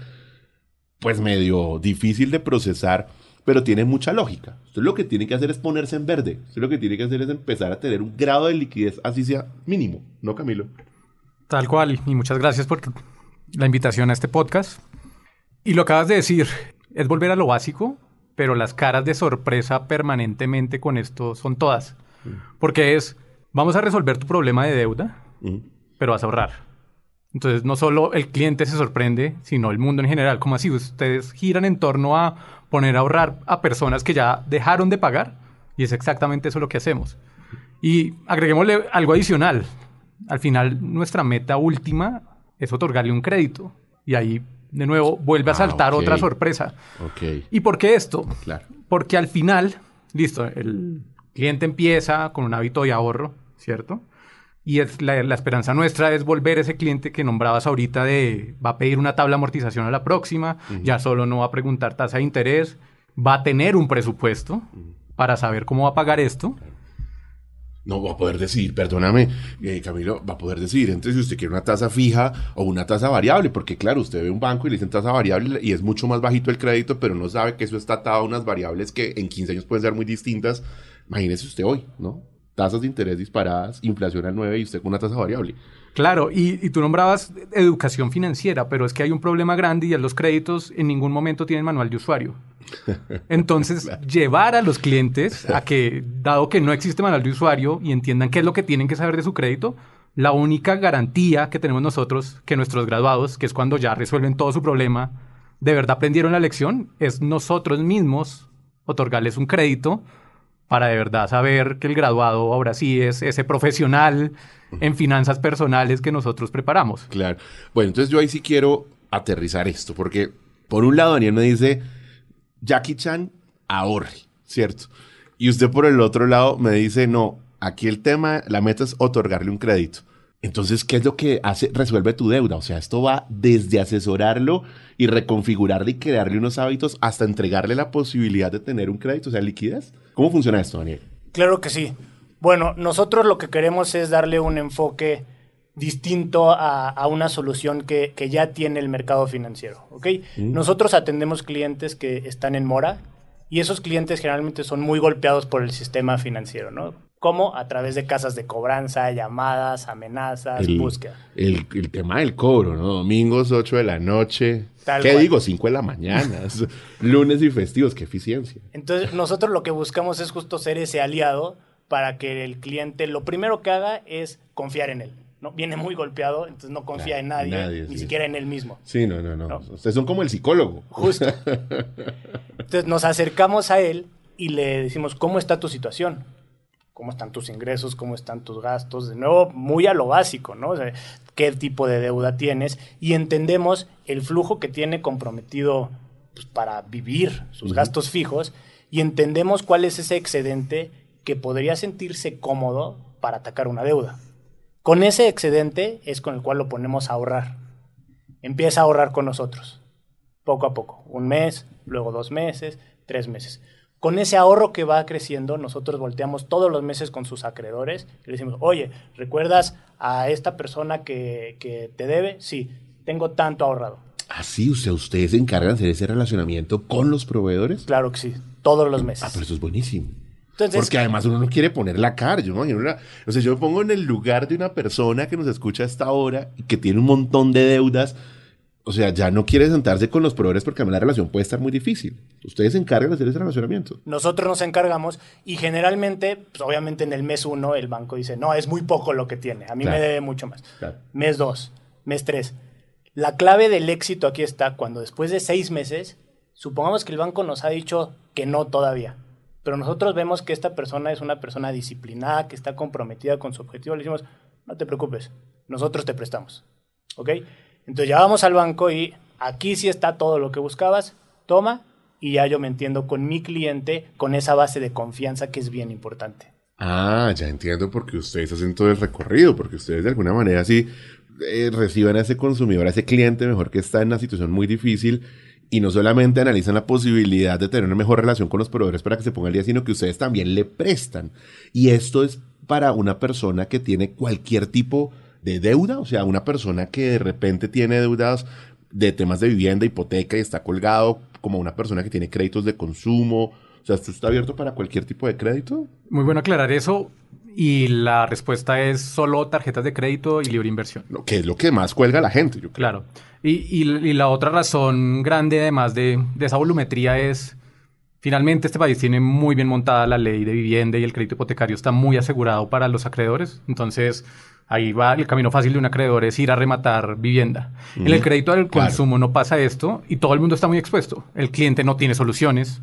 pues, 0.99 1.21
medio 1.21 1.79
difícil 1.79 2.31
de 2.31 2.41
procesar, 2.41 3.09
pero 3.49 3.65
tiene 3.65 3.87
mucha 3.87 4.13
lógica. 4.13 4.59
Usted 4.67 4.83
lo 4.83 4.93
que 4.93 5.05
tiene 5.05 5.27
que 5.27 5.35
hacer 5.35 5.51
es 5.51 5.57
ponerse 5.57 5.97
en 5.97 6.05
verde. 6.05 6.39
Usted 6.49 6.61
lo 6.61 6.69
que 6.69 6.77
tiene 6.77 6.99
que 6.99 7.05
hacer 7.05 7.23
es 7.23 7.31
empezar 7.31 7.73
a 7.73 7.81
tener 7.81 8.03
un 8.03 8.15
grado 8.15 8.45
de 8.45 8.53
liquidez, 8.53 9.01
así 9.03 9.25
sea 9.25 9.47
mínimo, 9.65 10.03
¿no, 10.21 10.35
Camilo? 10.35 10.67
Tal 11.47 11.67
cual, 11.67 11.99
y 12.05 12.15
muchas 12.15 12.37
gracias 12.39 12.67
por 12.67 12.83
la 13.55 13.65
invitación 13.65 14.11
a 14.11 14.13
este 14.13 14.29
podcast. 14.29 14.83
Y 15.65 15.73
lo 15.73 15.81
acabas 15.81 16.09
de 16.09 16.17
decir, 16.17 16.47
es 16.95 17.09
volver 17.09 17.31
a 17.31 17.37
lo 17.37 17.47
básico, 17.47 17.97
pero 18.37 18.55
las 18.55 18.75
caras 18.75 19.07
de 19.07 19.15
sorpresa 19.15 19.89
permanentemente 19.89 20.79
con 20.79 20.99
esto 20.99 21.35
son 21.35 21.57
todas. 21.57 21.97
Porque 22.59 22.97
es, 22.97 23.17
vamos 23.55 23.77
a 23.77 23.81
resolver 23.81 24.19
tu 24.19 24.27
problema 24.27 24.67
de 24.67 24.75
deuda, 24.77 25.23
Ujú. 25.41 25.63
pero 25.99 26.13
vas 26.13 26.23
a 26.23 26.27
ahorrar. 26.27 26.68
Entonces, 27.35 27.65
no 27.65 27.77
solo 27.77 28.13
el 28.15 28.29
cliente 28.29 28.65
se 28.67 28.77
sorprende, 28.77 29.37
sino 29.43 29.71
el 29.71 29.79
mundo 29.79 30.03
en 30.03 30.09
general. 30.09 30.39
Como 30.39 30.55
así? 30.55 30.71
Ustedes 30.71 31.33
giran 31.33 31.65
en 31.65 31.79
torno 31.79 32.17
a 32.17 32.37
poner 32.71 32.97
a 32.97 33.01
ahorrar 33.01 33.41
a 33.47 33.61
personas 33.61 34.03
que 34.05 34.15
ya 34.15 34.43
dejaron 34.47 34.89
de 34.91 34.99
pagar, 34.99 35.39
y 35.77 35.85
es 35.85 35.93
exactamente 35.93 36.49
eso 36.49 36.59
lo 36.59 36.69
que 36.69 36.79
hacemos. 36.79 37.17
Y 37.83 38.15
agreguémosle 38.27 38.85
algo 38.93 39.13
adicional. 39.13 39.65
Al 40.29 40.41
final, 40.41 40.79
nuestra 40.81 41.23
meta 41.23 41.57
última 41.59 42.23
es 42.59 42.73
otorgarle 42.73 43.13
un 43.13 43.21
crédito. 43.21 43.73
Y 44.05 44.15
ahí, 44.15 44.43
de 44.73 44.87
nuevo, 44.87 45.17
vuelve 45.17 45.51
a 45.51 45.55
Ah, 45.55 45.59
saltar 45.59 45.95
otra 45.95 46.19
sorpresa. 46.19 46.75
¿Y 47.51 47.61
por 47.61 47.79
qué 47.79 47.95
esto? 47.95 48.27
claro. 48.43 48.65
Porque 48.89 49.17
al 49.19 49.29
final, 49.29 49.77
listo, 50.15 50.45
el 50.47 51.03
cliente 51.35 51.67
empieza 51.67 52.33
con 52.33 52.45
un 52.45 52.55
hábito 52.55 52.83
de 52.83 52.93
ahorro, 52.93 53.35
¿cierto? 53.59 54.03
Y 54.69 54.81
es 54.81 55.01
la, 55.01 55.23
la 55.23 55.35
esperanza 55.35 55.73
nuestra 55.73 56.13
es 56.13 56.25
volver 56.25 56.59
a 56.59 56.61
ese 56.61 56.77
cliente 56.77 57.11
que 57.11 57.25
nombrabas 57.25 57.67
ahorita 57.67 58.05
de 58.05 58.55
va 58.63 58.69
a 58.69 58.77
pedir 58.77 58.99
una 58.99 59.17
tabla 59.17 59.31
de 59.31 59.37
amortización 59.37 59.87
a 59.87 59.91
la 59.91 60.05
próxima, 60.05 60.59
ya 60.83 60.99
solo 60.99 61.25
no 61.25 61.39
va 61.39 61.47
a 61.47 61.51
preguntar 61.51 61.97
tasa 61.97 62.19
de 62.19 62.25
interés, 62.25 62.77
va 63.17 63.33
a 63.33 63.43
tener 63.43 63.77
un 63.77 63.89
presupuesto 63.89 64.61
para 65.17 65.39
saber 65.39 65.65
cómo 65.65 65.85
va 65.85 65.89
a 65.89 65.95
pagar 65.95 66.21
esto. 66.21 66.55
No 67.87 68.03
va 68.03 68.13
a 68.13 68.17
poder 68.19 68.37
decir, 68.37 68.75
perdóname, 68.75 69.31
eh, 69.63 69.81
Camilo, 69.81 70.23
va 70.23 70.35
a 70.35 70.39
poder 70.39 70.61
decir 70.61 70.91
entre 70.91 71.15
si 71.15 71.21
usted 71.21 71.39
quiere 71.39 71.55
una 71.55 71.65
tasa 71.65 71.89
fija 71.89 72.53
o 72.55 72.65
una 72.65 72.85
tasa 72.85 73.09
variable, 73.09 73.49
porque 73.49 73.79
claro, 73.79 74.03
usted 74.03 74.23
ve 74.23 74.29
un 74.29 74.39
banco 74.39 74.67
y 74.67 74.71
le 74.71 74.77
dicen 74.77 74.91
tasa 74.91 75.11
variable 75.13 75.61
y 75.63 75.73
es 75.73 75.81
mucho 75.81 76.07
más 76.07 76.21
bajito 76.21 76.51
el 76.51 76.59
crédito, 76.59 77.01
pero 77.01 77.15
no 77.15 77.27
sabe 77.31 77.57
que 77.57 77.65
eso 77.65 77.79
está 77.79 77.95
atado 77.95 78.17
a 78.17 78.23
unas 78.23 78.45
variables 78.45 78.93
que 78.93 79.15
en 79.17 79.31
15 79.31 79.53
años 79.53 79.65
pueden 79.65 79.81
ser 79.81 79.95
muy 79.95 80.05
distintas. 80.05 80.63
Imagínese 81.09 81.47
usted 81.47 81.65
hoy, 81.65 81.87
¿no? 81.99 82.23
Tasas 82.59 82.81
de 82.81 82.89
interés 82.89 83.17
disparadas, 83.17 83.79
inflación 83.83 84.27
al 84.27 84.35
9 84.35 84.59
y 84.59 84.65
usted 84.65 84.83
con 84.83 84.89
una 84.89 84.99
tasa 84.99 85.15
variable. 85.15 85.55
Claro, 85.95 86.33
y, 86.33 86.59
y 86.61 86.71
tú 86.71 86.81
nombrabas 86.81 87.33
educación 87.53 88.11
financiera, 88.11 88.69
pero 88.69 88.85
es 88.85 88.93
que 88.93 89.05
hay 89.05 89.13
un 89.13 89.21
problema 89.21 89.55
grande 89.55 89.87
y 89.87 89.95
es 89.95 90.01
los 90.01 90.13
créditos 90.13 90.73
en 90.77 90.89
ningún 90.89 91.13
momento 91.13 91.47
tienen 91.47 91.65
manual 91.65 91.89
de 91.89 91.95
usuario. 91.99 92.35
Entonces, 93.29 93.89
llevar 94.01 94.57
a 94.57 94.63
los 94.63 94.81
clientes 94.81 95.49
a 95.49 95.61
que, 95.61 96.03
dado 96.21 96.49
que 96.49 96.61
no 96.61 96.73
existe 96.73 97.01
manual 97.01 97.23
de 97.23 97.31
usuario 97.31 97.79
y 97.81 97.93
entiendan 97.93 98.29
qué 98.29 98.41
es 98.41 98.45
lo 98.45 98.53
que 98.53 98.65
tienen 98.65 98.89
que 98.89 98.97
saber 98.97 99.17
de 99.17 99.23
su 99.23 99.35
crédito, 99.35 99.77
la 100.17 100.33
única 100.33 100.75
garantía 100.75 101.51
que 101.51 101.61
tenemos 101.61 101.81
nosotros, 101.81 102.43
que 102.45 102.57
nuestros 102.57 102.87
graduados, 102.87 103.39
que 103.39 103.47
es 103.47 103.55
cuando 103.55 103.77
ya 103.77 103.95
resuelven 103.95 104.37
todo 104.37 104.51
su 104.51 104.63
problema, 104.63 105.13
de 105.61 105.75
verdad 105.75 105.99
aprendieron 105.99 106.33
la 106.33 106.41
lección, 106.41 106.91
es 106.99 107.21
nosotros 107.21 107.79
mismos 107.79 108.49
otorgarles 108.85 109.37
un 109.37 109.47
crédito 109.47 110.03
para 110.69 110.87
de 110.87 110.97
verdad 110.97 111.29
saber 111.29 111.79
que 111.79 111.87
el 111.87 111.95
graduado 111.95 112.53
ahora 112.53 112.75
sí 112.75 113.01
es 113.01 113.23
ese 113.23 113.43
profesional 113.43 114.33
en 114.81 114.95
finanzas 114.95 115.39
personales 115.39 116.01
que 116.01 116.13
nosotros 116.13 116.51
preparamos. 116.51 117.07
Claro. 117.09 117.39
Bueno, 117.75 117.89
entonces 117.89 118.11
yo 118.11 118.19
ahí 118.19 118.29
sí 118.29 118.41
quiero 118.41 118.87
aterrizar 119.11 119.67
esto, 119.67 119.95
porque 119.95 120.31
por 120.69 120.85
un 120.85 120.97
lado 120.97 121.15
Daniel 121.15 121.33
me 121.33 121.43
dice, 121.43 121.83
Jackie 122.61 122.95
Chan, 122.95 123.33
ahorre, 123.67 124.27
¿cierto? 124.45 124.85
Y 125.39 125.49
usted 125.49 125.71
por 125.71 125.87
el 125.87 126.01
otro 126.01 126.27
lado 126.27 126.59
me 126.59 126.73
dice, 126.73 127.07
no, 127.07 127.39
aquí 127.61 127.89
el 127.89 128.01
tema, 128.01 128.43
la 128.47 128.61
meta 128.61 128.85
es 128.85 128.95
otorgarle 128.99 129.51
un 129.51 129.59
crédito. 129.59 130.01
Entonces, 130.41 130.85
¿qué 130.85 130.97
es 130.97 131.05
lo 131.05 131.17
que 131.17 131.41
hace, 131.43 131.71
resuelve 131.73 132.13
tu 132.13 132.29
deuda? 132.29 132.57
O 132.57 132.63
sea, 132.63 132.79
esto 132.79 133.03
va 133.03 133.27
desde 133.29 133.81
asesorarlo 133.81 134.63
y 134.97 135.09
reconfigurarle 135.09 135.93
y 135.93 135.95
crearle 135.95 136.39
unos 136.39 136.59
hábitos 136.59 136.97
hasta 137.01 137.25
entregarle 137.25 137.75
la 137.75 137.91
posibilidad 137.91 138.53
de 138.53 138.61
tener 138.61 138.89
un 138.89 138.99
crédito, 138.99 139.31
o 139.31 139.33
sea, 139.33 139.41
liquidez. 139.41 139.93
¿Cómo 140.15 140.31
funciona 140.31 140.61
esto, 140.61 140.79
Daniel? 140.79 141.01
Claro 141.33 141.61
que 141.61 141.71
sí. 141.71 141.93
Bueno, 142.41 142.75
nosotros 142.77 143.27
lo 143.27 143.37
que 143.37 143.49
queremos 143.49 143.97
es 143.97 144.11
darle 144.11 144.39
un 144.39 144.59
enfoque 144.59 145.25
distinto 145.75 146.53
a, 146.53 146.89
a 146.89 147.07
una 147.09 147.29
solución 147.29 147.83
que, 147.83 148.13
que 148.15 148.31
ya 148.31 148.53
tiene 148.53 148.79
el 148.81 148.89
mercado 148.89 149.27
financiero. 149.27 149.87
¿ok? 149.91 150.07
Nosotros 150.37 150.95
atendemos 150.95 151.43
clientes 151.43 151.97
que 151.97 152.19
están 152.29 152.55
en 152.55 152.65
mora 152.65 152.99
y 153.51 153.61
esos 153.61 153.81
clientes 153.81 154.21
generalmente 154.21 154.63
son 154.65 154.81
muy 154.81 154.99
golpeados 154.99 155.47
por 155.47 155.63
el 155.63 155.71
sistema 155.71 156.19
financiero. 156.19 156.71
¿no? 156.71 156.95
¿Cómo? 157.19 157.57
A 157.57 157.67
través 157.67 157.95
de 157.97 158.07
casas 158.07 158.35
de 158.37 158.47
cobranza, 158.47 159.11
llamadas, 159.11 159.89
amenazas, 159.89 160.61
El, 160.61 160.79
búsqueda. 160.79 161.15
el, 161.35 161.67
el 161.75 161.91
tema 161.91 162.21
del 162.21 162.35
cobro, 162.37 162.77
¿no? 162.77 162.87
Domingos 162.87 163.51
8 163.51 163.77
de 163.77 163.85
la 163.85 163.99
noche. 163.99 164.67
Tal 164.85 165.03
¿Qué 165.03 165.11
cual. 165.11 165.23
digo? 165.23 165.41
5 165.41 165.67
de 165.67 165.73
la 165.73 165.83
mañana. 165.83 166.39
Lunes 167.01 167.43
y 167.43 167.51
festivos. 167.51 167.95
¡Qué 167.95 168.05
eficiencia! 168.05 168.61
Entonces, 168.73 169.13
nosotros 169.15 169.51
lo 169.51 169.63
que 169.65 169.71
buscamos 169.73 170.21
es 170.21 170.31
justo 170.31 170.59
ser 170.59 170.79
ese 170.79 171.01
aliado 171.01 171.57
para 171.89 172.19
que 172.19 172.45
el 172.45 172.59
cliente 172.61 173.07
lo 173.07 173.25
primero 173.25 173.63
que 173.63 173.71
haga 173.71 174.03
es 174.07 174.39
confiar 174.55 174.91
en 174.91 175.01
él. 175.03 175.11
¿no? 175.41 175.53
Viene 175.53 175.77
muy 175.77 175.95
golpeado, 175.95 176.47
entonces 176.47 176.71
no 176.71 176.85
confía 176.85 177.19
en 177.19 177.29
nadie, 177.29 177.51
nadie, 177.53 177.83
ni 177.83 177.95
sí. 177.95 177.99
siquiera 178.01 178.25
en 178.25 178.35
él 178.35 178.47
mismo. 178.47 178.79
Sí, 178.85 179.07
no, 179.07 179.23
no, 179.23 179.37
no, 179.37 179.49
No. 179.49 179.59
Ustedes 179.71 179.95
son 179.95 180.05
como 180.05 180.23
el 180.23 180.29
psicólogo. 180.31 180.83
Justo. 180.91 181.27
Entonces 182.59 182.87
nos 182.87 183.05
acercamos 183.05 183.71
a 183.71 183.81
él 183.81 184.07
y 184.37 184.51
le 184.51 184.83
decimos, 184.83 185.15
¿cómo 185.15 185.39
está 185.39 185.59
tu 185.61 185.69
situación? 185.69 186.25
¿Cómo 186.99 187.13
están 187.13 187.31
tus 187.31 187.49
ingresos? 187.49 187.95
¿Cómo 187.95 188.17
están 188.17 188.41
tus 188.41 188.61
gastos? 188.61 189.09
De 189.09 189.15
nuevo, 189.15 189.51
muy 189.51 189.87
a 189.87 189.95
lo 189.95 190.09
básico, 190.09 190.57
¿no? 190.57 190.71
O 190.71 190.77
sea, 190.77 190.93
¿Qué 191.37 191.53
tipo 191.53 191.87
de 191.87 192.01
deuda 192.01 192.37
tienes? 192.37 192.77
Y 192.99 193.13
entendemos 193.13 193.87
el 194.05 194.21
flujo 194.23 194.59
que 194.59 194.67
tiene 194.67 195.01
comprometido 195.01 195.91
pues, 196.35 196.47
para 196.47 196.83
vivir 196.83 197.45
sus 197.53 197.73
gastos 197.73 198.11
fijos 198.11 198.53
y 198.91 199.01
entendemos 199.01 199.63
cuál 199.63 199.85
es 199.85 200.01
ese 200.01 200.17
excedente 200.17 200.91
que 201.23 201.37
podría 201.37 201.77
sentirse 201.77 202.41
cómodo 202.41 202.99
para 203.21 203.37
atacar 203.37 203.69
una 203.69 203.85
deuda. 203.85 204.19
Con 204.83 205.05
ese 205.05 205.29
excedente 205.29 206.01
es 206.05 206.21
con 206.21 206.35
el 206.35 206.43
cual 206.43 206.59
lo 206.59 206.69
ponemos 206.69 207.11
a 207.11 207.13
ahorrar. 207.13 207.59
Empieza 208.43 208.81
a 208.81 208.85
ahorrar 208.85 209.13
con 209.13 209.25
nosotros 209.25 209.81
poco 210.43 210.67
a 210.67 210.75
poco, 210.75 211.05
un 211.07 211.29
mes, 211.29 211.65
luego 211.87 212.11
dos 212.11 212.33
meses, 212.33 212.81
tres 213.07 213.29
meses. 213.29 213.63
Con 214.01 214.19
ese 214.19 214.37
ahorro 214.37 214.73
que 214.73 214.85
va 214.85 215.05
creciendo, 215.07 215.59
nosotros 215.59 215.99
volteamos 215.99 216.49
todos 216.49 216.71
los 216.71 216.83
meses 216.83 217.11
con 217.11 217.25
sus 217.25 217.45
acreedores 217.45 218.07
y 218.23 218.27
le 218.27 218.33
decimos, 218.33 218.57
oye, 218.61 218.91
¿recuerdas 219.17 219.75
a 219.99 220.29
esta 220.29 220.57
persona 220.57 221.03
que, 221.03 221.57
que 221.59 221.91
te 221.97 222.07
debe? 222.07 222.37
Sí, 222.41 222.71
tengo 223.05 223.33
tanto 223.33 223.65
ahorrado. 223.65 223.99
Así, 224.29 224.71
o 224.71 224.75
sea, 224.77 224.93
ustedes 224.93 225.33
se 225.33 225.37
encargan 225.39 225.77
de 225.77 225.91
ese 225.91 226.07
relacionamiento 226.07 226.83
con 226.87 227.11
los 227.11 227.25
proveedores. 227.25 227.85
Claro 227.87 228.13
que 228.13 228.19
sí, 228.19 228.35
todos 228.63 228.89
los 228.91 229.03
meses. 229.03 229.25
Ah, 229.25 229.31
pero 229.33 229.45
eso 229.45 229.55
es 229.55 229.61
buenísimo. 229.61 230.09
Entonces, 230.53 230.81
Porque 230.81 230.99
además 230.99 231.25
uno 231.25 231.39
no 231.39 231.49
quiere 231.49 231.71
poner 231.71 231.99
la 231.99 232.15
cara. 232.15 232.43
Yo 232.43 232.53
me 232.53 232.59
imagino 232.61 232.79
una- 232.81 232.99
o 233.27 233.33
sea, 233.33 233.41
yo 233.41 233.53
me 233.53 233.57
pongo 233.61 233.81
en 233.83 233.91
el 233.93 234.03
lugar 234.03 234.47
de 234.49 234.57
una 234.57 234.75
persona 234.75 235.27
que 235.29 235.37
nos 235.37 235.47
escucha 235.47 235.85
a 235.85 235.87
esta 235.87 236.11
hora 236.11 236.51
y 236.57 236.65
que 236.65 236.77
tiene 236.77 236.99
un 236.99 237.07
montón 237.07 237.53
de 237.53 237.61
deudas. 237.65 238.17
O 238.89 238.93
sea, 238.93 239.11
ya 239.11 239.31
no 239.31 239.45
quiere 239.45 239.69
sentarse 239.69 240.09
con 240.09 240.23
los 240.23 240.33
proveedores 240.33 240.65
porque 240.65 240.81
además 240.81 240.95
la 240.95 241.01
relación 241.01 241.29
puede 241.29 241.43
estar 241.43 241.61
muy 241.61 241.71
difícil. 241.71 242.17
Ustedes 242.43 242.73
se 242.73 242.79
encargan 242.79 243.11
de 243.11 243.17
hacer 243.17 243.29
ese 243.29 243.39
relacionamiento. 243.39 244.01
nosotros 244.07 244.49
nos 244.49 244.63
encargamos 244.63 245.21
y 245.45 245.57
generalmente, 245.57 246.37
pues 246.37 246.63
obviamente 246.63 247.05
en 247.05 247.13
el 247.13 247.23
mes 247.23 247.45
uno 247.45 247.75
el 247.75 247.87
banco 247.87 248.17
dice, 248.17 248.39
no, 248.39 248.55
es 248.55 248.67
muy 248.67 248.81
poco 248.81 249.13
lo 249.13 249.29
que 249.29 249.37
tiene, 249.37 249.67
a 249.69 249.75
mí 249.75 249.85
Claro. 249.85 249.99
me 249.99 250.03
debe 250.07 250.21
mucho 250.23 250.47
más. 250.47 250.63
Claro. 250.79 250.97
Mes 251.13 251.37
dos, 251.37 251.71
mes 252.07 252.25
tres. 252.25 252.55
La 253.13 253.37
clave 253.37 253.69
del 253.69 253.91
éxito 253.91 254.27
aquí 254.27 254.43
está 254.43 254.75
cuando 254.77 255.01
después 255.01 255.31
de 255.31 255.41
seis 255.41 255.71
meses, 255.71 256.17
supongamos 256.55 257.05
que 257.05 257.13
el 257.13 257.19
banco 257.19 257.45
nos 257.45 257.65
ha 257.65 257.69
dicho 257.69 258.15
que 258.33 258.47
no 258.47 258.69
todavía, 258.69 259.17
pero 259.65 259.77
nosotros 259.77 260.15
vemos 260.15 260.41
que 260.41 260.55
esta 260.55 260.75
persona 260.75 261.13
es 261.13 261.21
una 261.21 261.41
persona 261.41 261.73
disciplinada, 261.73 262.49
que 262.49 262.57
está 262.57 262.75
comprometida 262.75 263.39
con 263.39 263.53
su 263.53 263.61
objetivo, 263.61 263.97
le 263.97 264.01
decimos, 264.01 264.25
no 264.65 264.79
te 264.79 264.87
preocupes, 264.87 265.31
nosotros 265.67 266.07
te 266.07 266.15
prestamos. 266.15 266.65
¿Ok? 267.17 267.31
Entonces 267.89 268.11
ya 268.11 268.21
vamos 268.21 268.45
al 268.45 268.53
banco 268.53 268.91
y 268.91 269.15
aquí 269.39 269.75
sí 269.75 269.89
está 269.89 270.19
todo 270.19 270.39
lo 270.39 270.53
que 270.53 270.61
buscabas, 270.61 271.15
toma, 271.47 271.81
y 272.21 272.33
ya 272.33 272.47
yo 272.47 272.59
me 272.59 272.69
entiendo 272.69 273.07
con 273.07 273.27
mi 273.27 273.43
cliente, 273.43 274.07
con 274.19 274.35
esa 274.35 274.55
base 274.55 274.79
de 274.79 274.93
confianza 274.93 275.51
que 275.51 275.59
es 275.59 275.71
bien 275.71 275.91
importante. 275.91 276.53
Ah, 276.77 277.33
ya 277.35 277.49
entiendo 277.49 277.91
por 277.91 278.05
qué 278.05 278.19
ustedes 278.19 278.53
hacen 278.53 278.75
todo 278.75 278.91
el 278.91 278.99
recorrido, 278.99 279.57
porque 279.57 279.77
ustedes 279.77 280.05
de 280.05 280.11
alguna 280.11 280.35
manera 280.35 280.65
sí 280.65 280.87
eh, 281.51 281.71
reciben 281.73 282.17
a 282.17 282.21
ese 282.21 282.37
consumidor, 282.37 282.87
a 282.87 282.91
ese 282.91 283.07
cliente 283.07 283.47
mejor 283.47 283.71
que 283.71 283.79
está 283.79 284.03
en 284.03 284.09
una 284.09 284.19
situación 284.19 284.53
muy 284.53 284.67
difícil 284.67 285.23
y 285.71 285.81
no 285.81 285.91
solamente 285.91 286.43
analizan 286.43 286.75
la 286.75 286.87
posibilidad 286.87 287.59
de 287.59 287.69
tener 287.69 287.85
una 287.85 287.95
mejor 287.95 288.21
relación 288.21 288.49
con 288.49 288.59
los 288.59 288.69
proveedores 288.69 289.03
para 289.03 289.17
que 289.17 289.23
se 289.23 289.33
ponga 289.33 289.49
al 289.49 289.55
día, 289.55 289.65
sino 289.65 289.83
que 289.83 289.93
ustedes 289.93 290.19
también 290.19 290.55
le 290.55 290.67
prestan. 290.67 291.33
Y 291.73 291.91
esto 291.91 292.23
es 292.23 292.41
para 292.67 292.93
una 292.93 293.19
persona 293.19 293.67
que 293.67 293.81
tiene 293.81 294.11
cualquier 294.11 294.67
tipo 294.67 295.11
de 295.11 295.28
deuda, 295.61 295.99
o 295.99 296.05
sea, 296.05 296.25
una 296.25 296.45
persona 296.45 296.87
que 296.87 297.11
de 297.13 297.19
repente 297.19 297.69
tiene 297.69 298.01
deudas 298.01 298.47
de 298.91 299.13
temas 299.13 299.41
de 299.41 299.49
vivienda, 299.49 299.85
hipoteca 299.87 300.37
y 300.37 300.41
está 300.41 300.63
colgado 300.63 301.21
como 301.41 301.59
una 301.59 301.75
persona 301.77 302.03
que 302.03 302.11
tiene 302.11 302.31
créditos 302.31 302.65
de 302.65 302.77
consumo. 302.77 303.45
O 303.83 303.85
sea, 303.85 303.97
¿esto 303.97 304.11
está 304.11 304.29
abierto 304.29 304.55
para 304.57 304.73
cualquier 304.73 305.05
tipo 305.05 305.27
de 305.27 305.37
crédito? 305.37 305.87
Muy 306.11 306.25
bueno 306.25 306.41
aclarar 306.41 306.71
eso. 306.73 307.11
Y 307.57 307.89
la 307.89 308.25
respuesta 308.27 308.81
es 308.83 309.01
solo 309.01 309.49
tarjetas 309.49 309.83
de 309.85 309.93
crédito 309.93 310.41
y 310.43 310.45
libre 310.47 310.69
inversión. 310.69 311.05
Lo 311.09 311.25
que 311.25 311.39
es 311.39 311.47
lo 311.47 311.57
que 311.57 311.73
más 311.73 311.93
cuelga 311.95 312.21
a 312.21 312.23
la 312.23 312.31
gente, 312.31 312.57
yo 312.61 312.71
creo. 312.71 312.73
Claro. 312.73 313.05
Y, 313.43 313.51
y- 313.83 314.09
y 314.09 314.13
la 314.15 314.29
otra 314.29 314.51
razón 314.51 315.23
grande, 315.23 315.61
además 315.61 315.95
de, 315.95 316.23
de 316.37 316.47
esa 316.47 316.57
volumetría, 316.57 317.19
es 317.19 317.57
finalmente 318.21 318.67
este 318.67 318.79
país 318.79 318.99
tiene 318.99 319.21
muy 319.21 319.55
bien 319.55 319.69
montada 319.69 320.07
la 320.07 320.19
ley 320.19 320.45
de 320.45 320.53
vivienda 320.53 320.99
y 320.99 321.05
el 321.05 321.13
crédito 321.13 321.35
hipotecario 321.35 321.75
está 321.75 321.93
muy 321.93 322.17
asegurado 322.17 322.69
para 322.69 322.89
los 322.89 323.07
acreedores. 323.07 323.61
Entonces, 323.69 324.25
ahí 324.67 324.93
va 324.93 325.15
el 325.15 325.27
camino 325.27 325.51
fácil 325.51 325.73
de 325.73 325.79
un 325.79 325.87
acreedor 325.87 326.25
es 326.25 326.39
ir 326.39 326.51
a 326.51 326.57
rematar 326.57 327.17
vivienda. 327.17 327.73
En 327.97 328.09
el 328.09 328.21
crédito 328.21 328.53
al 328.53 328.69
Claro. 328.69 328.87
consumo 328.89 329.19
no 329.19 329.33
pasa 329.33 329.59
esto 329.59 330.03
y 330.09 330.17
todo 330.17 330.35
el 330.35 330.41
mundo 330.41 330.55
está 330.55 330.69
muy 330.69 330.79
expuesto. 330.79 331.25
El 331.35 331.51
cliente 331.51 331.85
no 331.85 331.97
tiene 331.97 332.15
soluciones. 332.15 332.81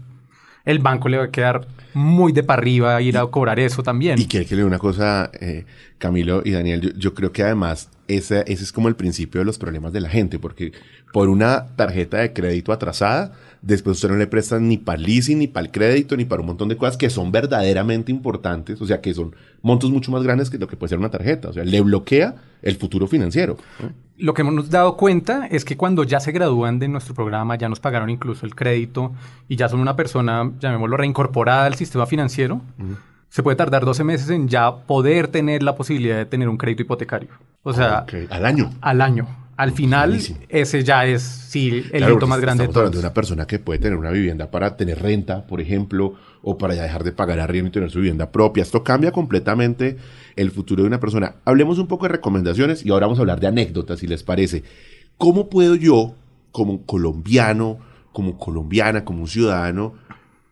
El 0.63 0.79
banco 0.79 1.09
le 1.09 1.17
va 1.19 1.25
a 1.25 1.29
quedar 1.29 1.67
muy 1.93 2.31
de 2.33 2.41
para 2.41 2.59
arriba 2.59 2.99
ir 2.99 3.19
a 3.19 3.25
cobrar 3.27 3.59
eso 3.59 3.83
también. 3.83 4.17
Y 4.17 4.25
quiero 4.25 4.47
que 4.47 4.55
le 4.55 4.61
diga 4.61 4.67
una 4.67 4.79
cosa, 4.79 5.29
eh, 5.39 5.63
Camilo 5.99 6.41
y 6.43 6.51
Daniel, 6.51 6.81
yo, 6.81 6.89
yo 6.97 7.13
creo 7.13 7.31
que 7.31 7.43
además 7.43 7.91
ese, 8.07 8.43
ese 8.47 8.63
es 8.63 8.71
como 8.71 8.87
el 8.87 8.95
principio 8.95 9.39
de 9.41 9.45
los 9.45 9.59
problemas 9.59 9.93
de 9.93 10.01
la 10.01 10.09
gente, 10.09 10.39
porque 10.39 10.71
por 11.13 11.29
una 11.29 11.67
tarjeta 11.75 12.17
de 12.17 12.33
crédito 12.33 12.73
atrasada, 12.73 13.33
después 13.65 13.97
usted 13.97 14.09
no 14.09 14.15
le 14.15 14.27
prestan 14.27 14.67
ni 14.67 14.77
para 14.77 14.97
el 14.97 15.03
leasing, 15.03 15.39
ni 15.39 15.47
para 15.47 15.65
el 15.65 15.71
crédito, 15.71 16.15
ni 16.15 16.23
para 16.23 16.41
un 16.41 16.47
montón 16.47 16.69
de 16.69 16.77
cosas 16.77 16.97
que 16.97 17.09
son 17.09 17.31
verdaderamente 17.31 18.11
importantes, 18.11 18.79
o 18.79 18.85
sea, 18.85 19.01
que 19.01 19.13
son 19.13 19.35
montos 19.61 19.89
mucho 19.89 20.11
más 20.11 20.23
grandes 20.23 20.49
que 20.49 20.59
lo 20.59 20.67
que 20.67 20.77
puede 20.77 20.89
ser 20.89 20.99
una 20.99 21.09
tarjeta, 21.09 21.49
o 21.49 21.53
sea, 21.53 21.63
le 21.63 21.81
bloquea 21.81 22.35
el 22.61 22.75
futuro 22.75 23.07
financiero. 23.07 23.57
¿no? 23.81 23.89
Lo 24.17 24.33
que 24.33 24.43
hemos 24.43 24.69
dado 24.69 24.95
cuenta 24.95 25.47
es 25.47 25.65
que 25.65 25.75
cuando 25.75 26.03
ya 26.03 26.19
se 26.19 26.31
gradúan 26.31 26.79
de 26.79 26.87
nuestro 26.87 27.15
programa, 27.15 27.57
ya 27.57 27.67
nos 27.67 27.79
pagaron 27.79 28.09
incluso 28.09 28.45
el 28.45 28.55
crédito 28.55 29.13
y 29.49 29.55
ya 29.55 29.67
son 29.67 29.79
una 29.79 29.95
persona, 29.95 30.51
llamémoslo, 30.59 30.95
reincorporada 30.95 31.65
al 31.65 31.75
sistema 31.75 32.05
financiero, 32.05 32.61
se 33.29 33.43
puede 33.43 33.57
tardar 33.57 33.83
12 33.83 34.03
meses 34.03 34.29
en 34.29 34.47
ya 34.47 34.73
poder 34.73 35.27
tener 35.27 35.63
la 35.63 35.75
posibilidad 35.75 36.17
de 36.17 36.25
tener 36.25 36.47
un 36.47 36.57
crédito 36.57 36.83
hipotecario. 36.83 37.29
O 37.63 37.73
sea, 37.73 38.05
Al 38.29 38.45
año. 38.45 38.69
al 38.79 39.01
año. 39.01 39.27
Al 39.57 39.71
final, 39.71 40.19
ese 40.49 40.83
ya 40.83 41.05
es, 41.05 41.21
sí, 41.21 41.69
el 41.69 41.99
Claro, 41.99 42.15
hito 42.15 42.27
más 42.27 42.41
grande 42.41 42.63
de 42.63 42.67
todos. 42.67 42.77
hablando 42.77 42.97
de 42.97 43.05
una 43.05 43.13
persona 43.13 43.47
que 43.47 43.57
puede 43.57 43.79
tener 43.79 43.97
una 43.97 44.11
vivienda 44.11 44.51
para 44.51 44.75
tener 44.75 45.01
renta, 45.01 45.47
por 45.47 45.61
ejemplo, 45.61 46.15
o 46.41 46.57
para 46.57 46.75
ya 46.75 46.83
dejar 46.83 47.05
de 47.05 47.13
pagar 47.13 47.39
arriendo 47.39 47.69
y 47.69 47.71
tener 47.71 47.89
su 47.89 47.99
vivienda 47.99 48.31
propia. 48.31 48.63
Esto 48.63 48.83
cambia 48.83 49.13
completamente 49.13 49.95
el 50.35 50.51
futuro 50.51 50.83
de 50.83 50.87
una 50.87 50.99
persona. 50.99 51.35
Hablemos 51.45 51.79
un 51.79 51.87
poco 51.87 52.05
de 52.05 52.09
recomendaciones 52.13 52.85
y 52.85 52.89
ahora 52.91 53.05
vamos 53.05 53.19
a 53.19 53.21
hablar 53.21 53.39
de 53.39 53.47
anécdotas, 53.47 53.99
si 53.99 54.07
les 54.07 54.23
parece. 54.23 54.63
¿Cómo 55.17 55.49
puedo 55.49 55.75
yo, 55.75 56.15
como 56.51 56.85
colombiano, 56.85 57.79
como 58.11 58.37
colombiana, 58.37 59.05
como 59.05 59.21
un 59.21 59.27
ciudadano, 59.29 59.93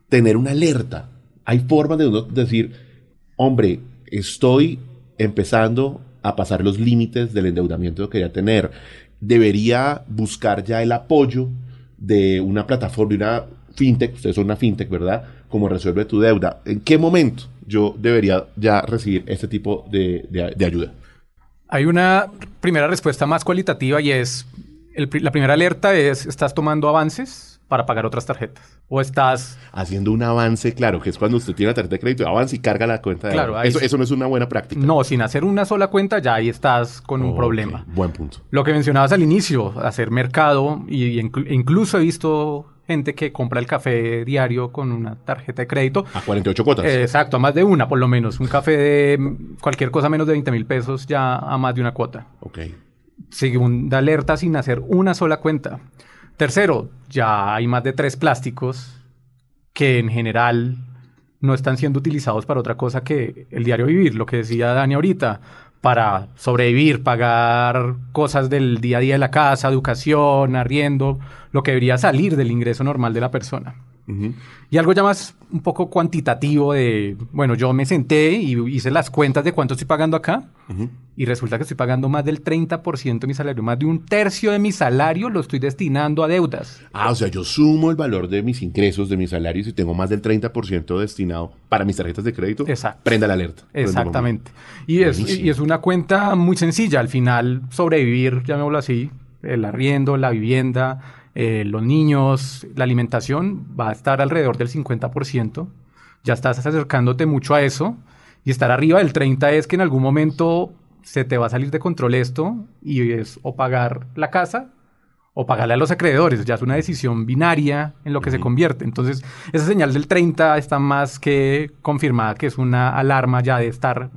tener 0.08 0.38
una 0.38 0.52
alerta? 0.52 1.10
Hay 1.44 1.60
formas 1.60 1.98
de 1.98 2.08
uno 2.08 2.22
decir, 2.22 2.74
hombre, 3.36 3.82
estoy 4.08 4.80
empezando 5.18 6.00
a 6.24 6.36
pasar 6.36 6.64
los 6.64 6.80
límites 6.80 7.34
del 7.34 7.46
endeudamiento 7.48 8.04
que 8.10 8.14
quería 8.14 8.32
tener. 8.34 8.72
Debería 9.20 10.04
buscar 10.08 10.64
ya 10.64 10.82
el 10.82 10.92
apoyo 10.92 11.50
de 11.98 12.42
una 12.42 12.66
plataforma, 12.68 13.10
de 13.10 13.16
una 13.16 13.44
fintech, 13.76 14.16
ustedes 14.16 14.36
son 14.36 14.46
una 14.46 14.56
fintech, 14.56 14.90
¿verdad? 14.90 15.24
Como 15.50 15.70
resuelve 15.70 16.06
tu 16.06 16.20
deuda. 16.20 16.62
¿En 16.66 16.80
qué 16.82 16.98
momento 16.98 17.44
yo 17.66 17.96
debería 17.98 18.46
ya 18.56 18.82
recibir 18.82 19.24
este 19.28 19.48
tipo 19.48 19.86
de, 19.92 20.26
de- 20.30 20.66
ayuda? 20.66 20.92
Hay 21.68 21.86
una 21.86 22.28
primera 22.60 22.88
respuesta 22.88 23.26
más 23.26 23.44
cualitativa 23.44 24.02
y 24.02 24.12
es, 24.12 24.46
el 24.96 25.10
la 25.22 25.32
primera 25.32 25.54
alerta 25.54 25.96
es, 25.96 26.26
¿estás 26.26 26.54
tomando 26.54 26.88
avances 26.88 27.53
para 27.74 27.86
pagar 27.88 28.06
otras 28.06 28.26
tarjetas? 28.26 28.64
¿O 28.88 29.02
estás 29.02 29.58
Haciendo 29.72 30.12
un 30.12 30.22
avance, 30.22 30.74
claro, 30.76 31.02
que 31.02 31.10
es 31.10 31.18
cuando 31.18 31.38
usted 31.38 31.56
tiene 31.56 31.72
la 31.72 31.74
tarjeta 31.74 31.96
de 31.96 32.00
crédito, 32.00 32.28
avanza 32.28 32.56
y 32.56 32.60
carga 32.60 32.86
la 32.86 33.02
cuenta 33.02 33.28
de 33.30 33.34
Claro, 33.34 33.58
ahí 33.58 33.70
eso, 33.70 33.80
sí. 33.80 33.86
eso 33.86 33.98
no 33.98 34.04
es 34.04 34.12
una 34.12 34.28
buena 34.28 34.48
práctica. 34.48 34.80
No, 34.86 35.04
sin 35.04 35.22
hacer 35.24 35.44
una 35.44 35.66
sola 35.66 35.88
cuenta 35.88 36.20
ya 36.20 36.36
ahí 36.36 36.50
estás 36.50 37.02
con 37.02 37.24
un 37.24 37.36
problema. 37.36 37.84
Buen 37.88 38.12
punto. 38.12 38.38
Lo 38.52 38.64
que 38.64 38.72
mencionabas 38.74 39.12
al 39.12 39.24
inicio, 39.24 39.74
hacer 39.84 40.12
mercado, 40.12 40.84
y, 40.88 41.06
y 41.06 41.22
inclu- 41.22 41.48
incluso 41.52 41.98
he 41.98 42.02
visto 42.02 42.68
gente 42.86 43.16
que 43.16 43.32
compra 43.32 43.60
el 43.62 43.66
café 43.66 44.26
diario 44.26 44.72
con 44.72 44.92
una 44.92 45.16
tarjeta 45.16 45.62
de 45.64 45.68
crédito. 45.68 46.06
A 46.14 46.22
48 46.22 46.64
cuotas. 46.66 46.86
Eh, 46.86 47.02
exacto, 47.02 47.38
a 47.38 47.40
más 47.40 47.54
de 47.56 47.64
una 47.64 47.88
por 47.88 47.98
lo 47.98 48.08
menos. 48.08 48.40
Un 48.40 48.48
café 48.48 48.76
de 48.78 49.36
cualquier 49.62 49.90
cosa 49.90 50.10
menos 50.10 50.28
de 50.28 50.34
20 50.34 50.52
mil 50.52 50.66
pesos 50.66 51.08
ya 51.08 51.38
a 51.38 51.58
más 51.58 51.74
de 51.74 51.82
una 51.82 51.94
cuota. 51.94 52.28
ok. 52.42 52.60
Segunda 53.30 53.98
alerta 54.00 54.38
sin 54.38 54.56
hacer 54.56 54.80
una 54.80 55.14
sola 55.14 55.38
cuenta. 55.38 55.80
Tercero, 56.38 56.90
ya 57.10 57.54
hay 57.56 57.68
más 57.68 57.84
de 57.84 57.94
tres 57.94 58.18
plásticos 58.18 59.00
que 59.74 60.00
en 60.00 60.10
general 60.10 60.78
no 61.40 61.54
están 61.54 61.78
siendo 61.78 62.00
utilizados 62.00 62.46
para 62.46 62.60
otra 62.60 62.76
cosa 62.76 63.04
que 63.04 63.48
el 63.52 63.64
diario 63.64 63.86
vivir, 63.86 64.16
lo 64.16 64.26
que 64.26 64.38
decía 64.38 64.74
Dani 64.74 64.94
ahorita, 64.96 65.42
para 65.82 66.30
sobrevivir, 66.36 67.04
pagar 67.04 67.96
cosas 68.14 68.50
del 68.50 68.80
día 68.80 68.98
a 68.98 69.02
día 69.02 69.16
de 69.16 69.20
la 69.20 69.32
casa, 69.32 69.68
educación, 69.68 70.56
arriendo, 70.56 71.20
lo 71.52 71.62
que 71.62 71.72
debería 71.72 71.98
salir 71.98 72.38
del 72.38 72.52
ingreso 72.52 72.84
normal 72.84 73.14
de 73.14 73.22
la 73.22 73.32
persona. 73.32 73.76
Y 74.70 74.78
algo 74.78 74.92
ya 74.92 75.04
más 75.04 75.36
un 75.52 75.62
poco 75.62 75.90
cuantitativo 75.90 76.74
de, 76.74 77.16
bueno, 77.32 77.56
yo 77.56 77.72
me 77.74 77.86
senté 77.86 78.32
y 78.32 78.60
hice 78.70 78.92
las 78.92 79.10
cuentas 79.10 79.44
de 79.44 79.54
cuánto 79.54 79.76
estoy 79.76 79.88
pagando 79.88 80.18
acá 80.18 80.50
y 81.16 81.26
resulta 81.26 81.58
que 81.58 81.62
estoy 81.62 81.78
pagando 81.78 82.10
más 82.10 82.26
del 82.26 82.44
30% 82.44 83.20
de 83.20 83.28
mi 83.28 83.34
salario, 83.34 83.64
más 83.64 83.80
de 83.80 83.86
un 83.86 84.06
tercio 84.06 84.52
de 84.52 84.60
mi 84.60 84.72
salario 84.72 85.30
lo 85.30 85.40
estoy 85.40 85.60
destinando 85.60 86.24
a 86.24 86.28
deudas. 86.28 86.82
Ah, 86.92 87.12
o 87.12 87.16
sea, 87.16 87.28
yo 87.28 87.44
sumo 87.44 87.92
el 87.92 87.96
valor 87.96 88.28
de 88.28 88.42
mis 88.44 88.62
ingresos, 88.62 89.10
de 89.10 89.16
mis 89.16 89.30
salarios 89.30 89.68
y 89.68 89.74
tengo 89.74 89.94
más 89.94 90.10
del 90.10 90.22
30% 90.22 91.00
destinado 91.00 91.54
para 91.70 91.86
mis 91.86 91.96
tarjetas 91.96 92.24
de 92.26 92.34
crédito. 92.34 92.66
Exacto. 92.68 93.02
Prenda 93.04 93.28
la 93.28 93.34
alerta. 93.34 93.64
Exactamente. 93.74 94.52
Y 94.88 95.04
es, 95.04 95.20
y 95.20 95.50
es 95.50 95.60
una 95.60 95.78
cuenta 95.78 96.36
muy 96.36 96.58
sencilla. 96.58 97.00
Al 97.00 97.10
final, 97.10 97.62
sobrevivir, 97.70 98.44
llamémoslo 98.44 98.80
así, 98.80 99.12
el 99.44 99.66
arriendo, 99.66 100.18
la 100.18 100.32
vivienda, 100.32 101.23
eh, 101.36 101.64
los 101.66 101.82
niños, 101.84 102.68
la 102.76 102.84
alimentación 102.84 103.68
va 103.80 103.90
a 103.90 103.92
estar 103.92 104.22
alrededor 104.22 104.58
del 104.58 104.70
50%. 104.70 105.68
Ya 106.24 106.34
estás 106.34 106.66
acercándote 106.66 107.26
mucho 107.26 107.56
a 107.56 107.62
eso. 107.62 107.98
Y 108.46 108.52
estar 108.52 108.72
arriba 108.72 109.00
del 109.00 109.14
30 109.14 109.52
es 109.52 109.68
que 109.68 109.76
en 109.76 109.82
algún 109.82 110.02
momento 110.04 110.74
se 111.02 111.24
te 111.26 111.38
va 111.38 111.48
a 111.48 111.50
salir 111.50 111.72
de 111.72 111.80
control 111.80 112.16
esto 112.16 112.66
y 112.82 113.12
es 113.12 113.40
o 113.44 113.56
pagar 113.56 114.08
la 114.16 114.30
casa 114.30 114.70
o 115.34 115.46
pagarle 115.46 115.74
a 115.74 115.78
los 115.78 115.92
acreedores. 115.92 116.46
Ya 116.46 116.56
es 116.56 116.62
una 116.62 116.76
decisión 116.76 117.26
binaria 117.26 117.94
en 118.06 118.14
lo 118.14 118.22
que 118.22 118.32
se 118.32 118.40
convierte. 118.40 118.86
Entonces, 118.86 119.24
esa 119.52 119.66
señal 119.66 119.94
del 119.94 120.08
30 120.08 120.58
está 120.58 120.80
más 120.80 121.20
que 121.20 121.72
confirmada 121.82 122.36
que 122.36 122.48
es 122.48 122.58
una 122.58 122.98
alarma 122.98 123.42
ya 123.42 123.58
de 123.58 123.68
estar 123.68 124.12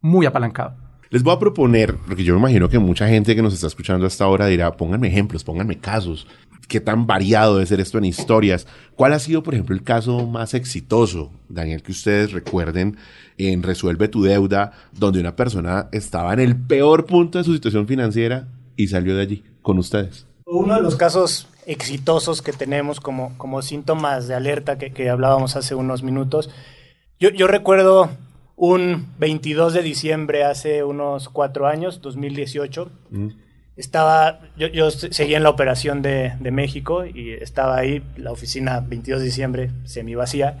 muy 0.00 0.26
apalancado. 0.26 0.81
Les 1.12 1.22
voy 1.22 1.34
a 1.34 1.38
proponer, 1.38 1.94
porque 2.06 2.24
yo 2.24 2.32
me 2.32 2.40
imagino 2.40 2.70
que 2.70 2.78
mucha 2.78 3.06
gente 3.06 3.36
que 3.36 3.42
nos 3.42 3.52
está 3.52 3.66
escuchando 3.66 4.06
hasta 4.06 4.24
ahora 4.24 4.46
dirá, 4.46 4.78
pónganme 4.78 5.08
ejemplos, 5.08 5.44
pónganme 5.44 5.78
casos. 5.78 6.26
¿Qué 6.68 6.80
tan 6.80 7.06
variado 7.06 7.56
debe 7.56 7.66
ser 7.66 7.80
esto 7.80 7.98
en 7.98 8.06
historias? 8.06 8.66
¿Cuál 8.96 9.12
ha 9.12 9.18
sido, 9.18 9.42
por 9.42 9.52
ejemplo, 9.52 9.76
el 9.76 9.82
caso 9.82 10.26
más 10.26 10.54
exitoso, 10.54 11.30
Daniel, 11.50 11.82
que 11.82 11.92
ustedes 11.92 12.32
recuerden 12.32 12.96
en 13.36 13.62
Resuelve 13.62 14.08
tu 14.08 14.22
deuda, 14.22 14.72
donde 14.90 15.20
una 15.20 15.36
persona 15.36 15.90
estaba 15.92 16.32
en 16.32 16.40
el 16.40 16.56
peor 16.56 17.04
punto 17.04 17.36
de 17.36 17.44
su 17.44 17.52
situación 17.52 17.86
financiera 17.86 18.48
y 18.74 18.88
salió 18.88 19.14
de 19.14 19.20
allí 19.20 19.44
con 19.60 19.76
ustedes? 19.76 20.26
Uno 20.46 20.76
de 20.76 20.80
los 20.80 20.96
casos 20.96 21.46
exitosos 21.66 22.40
que 22.40 22.54
tenemos 22.54 23.00
como, 23.00 23.36
como 23.36 23.60
síntomas 23.60 24.28
de 24.28 24.34
alerta 24.34 24.78
que, 24.78 24.94
que 24.94 25.10
hablábamos 25.10 25.56
hace 25.56 25.74
unos 25.74 26.02
minutos, 26.02 26.48
yo, 27.20 27.28
yo 27.28 27.48
recuerdo 27.48 28.08
un 28.64 29.08
22 29.18 29.74
de 29.74 29.82
diciembre 29.82 30.44
hace 30.44 30.84
unos 30.84 31.28
cuatro 31.28 31.66
años, 31.66 32.00
2018. 32.00 32.92
Estaba, 33.76 34.38
yo, 34.56 34.68
yo 34.68 34.88
seguía 34.92 35.36
en 35.36 35.42
la 35.42 35.50
operación 35.50 36.00
de, 36.00 36.34
de, 36.38 36.52
México 36.52 37.04
y 37.04 37.32
estaba 37.32 37.76
ahí, 37.76 38.04
la 38.16 38.30
oficina 38.30 38.78
22 38.78 39.18
de 39.18 39.26
diciembre, 39.26 39.70
semi 39.82 40.14
vacía. 40.14 40.60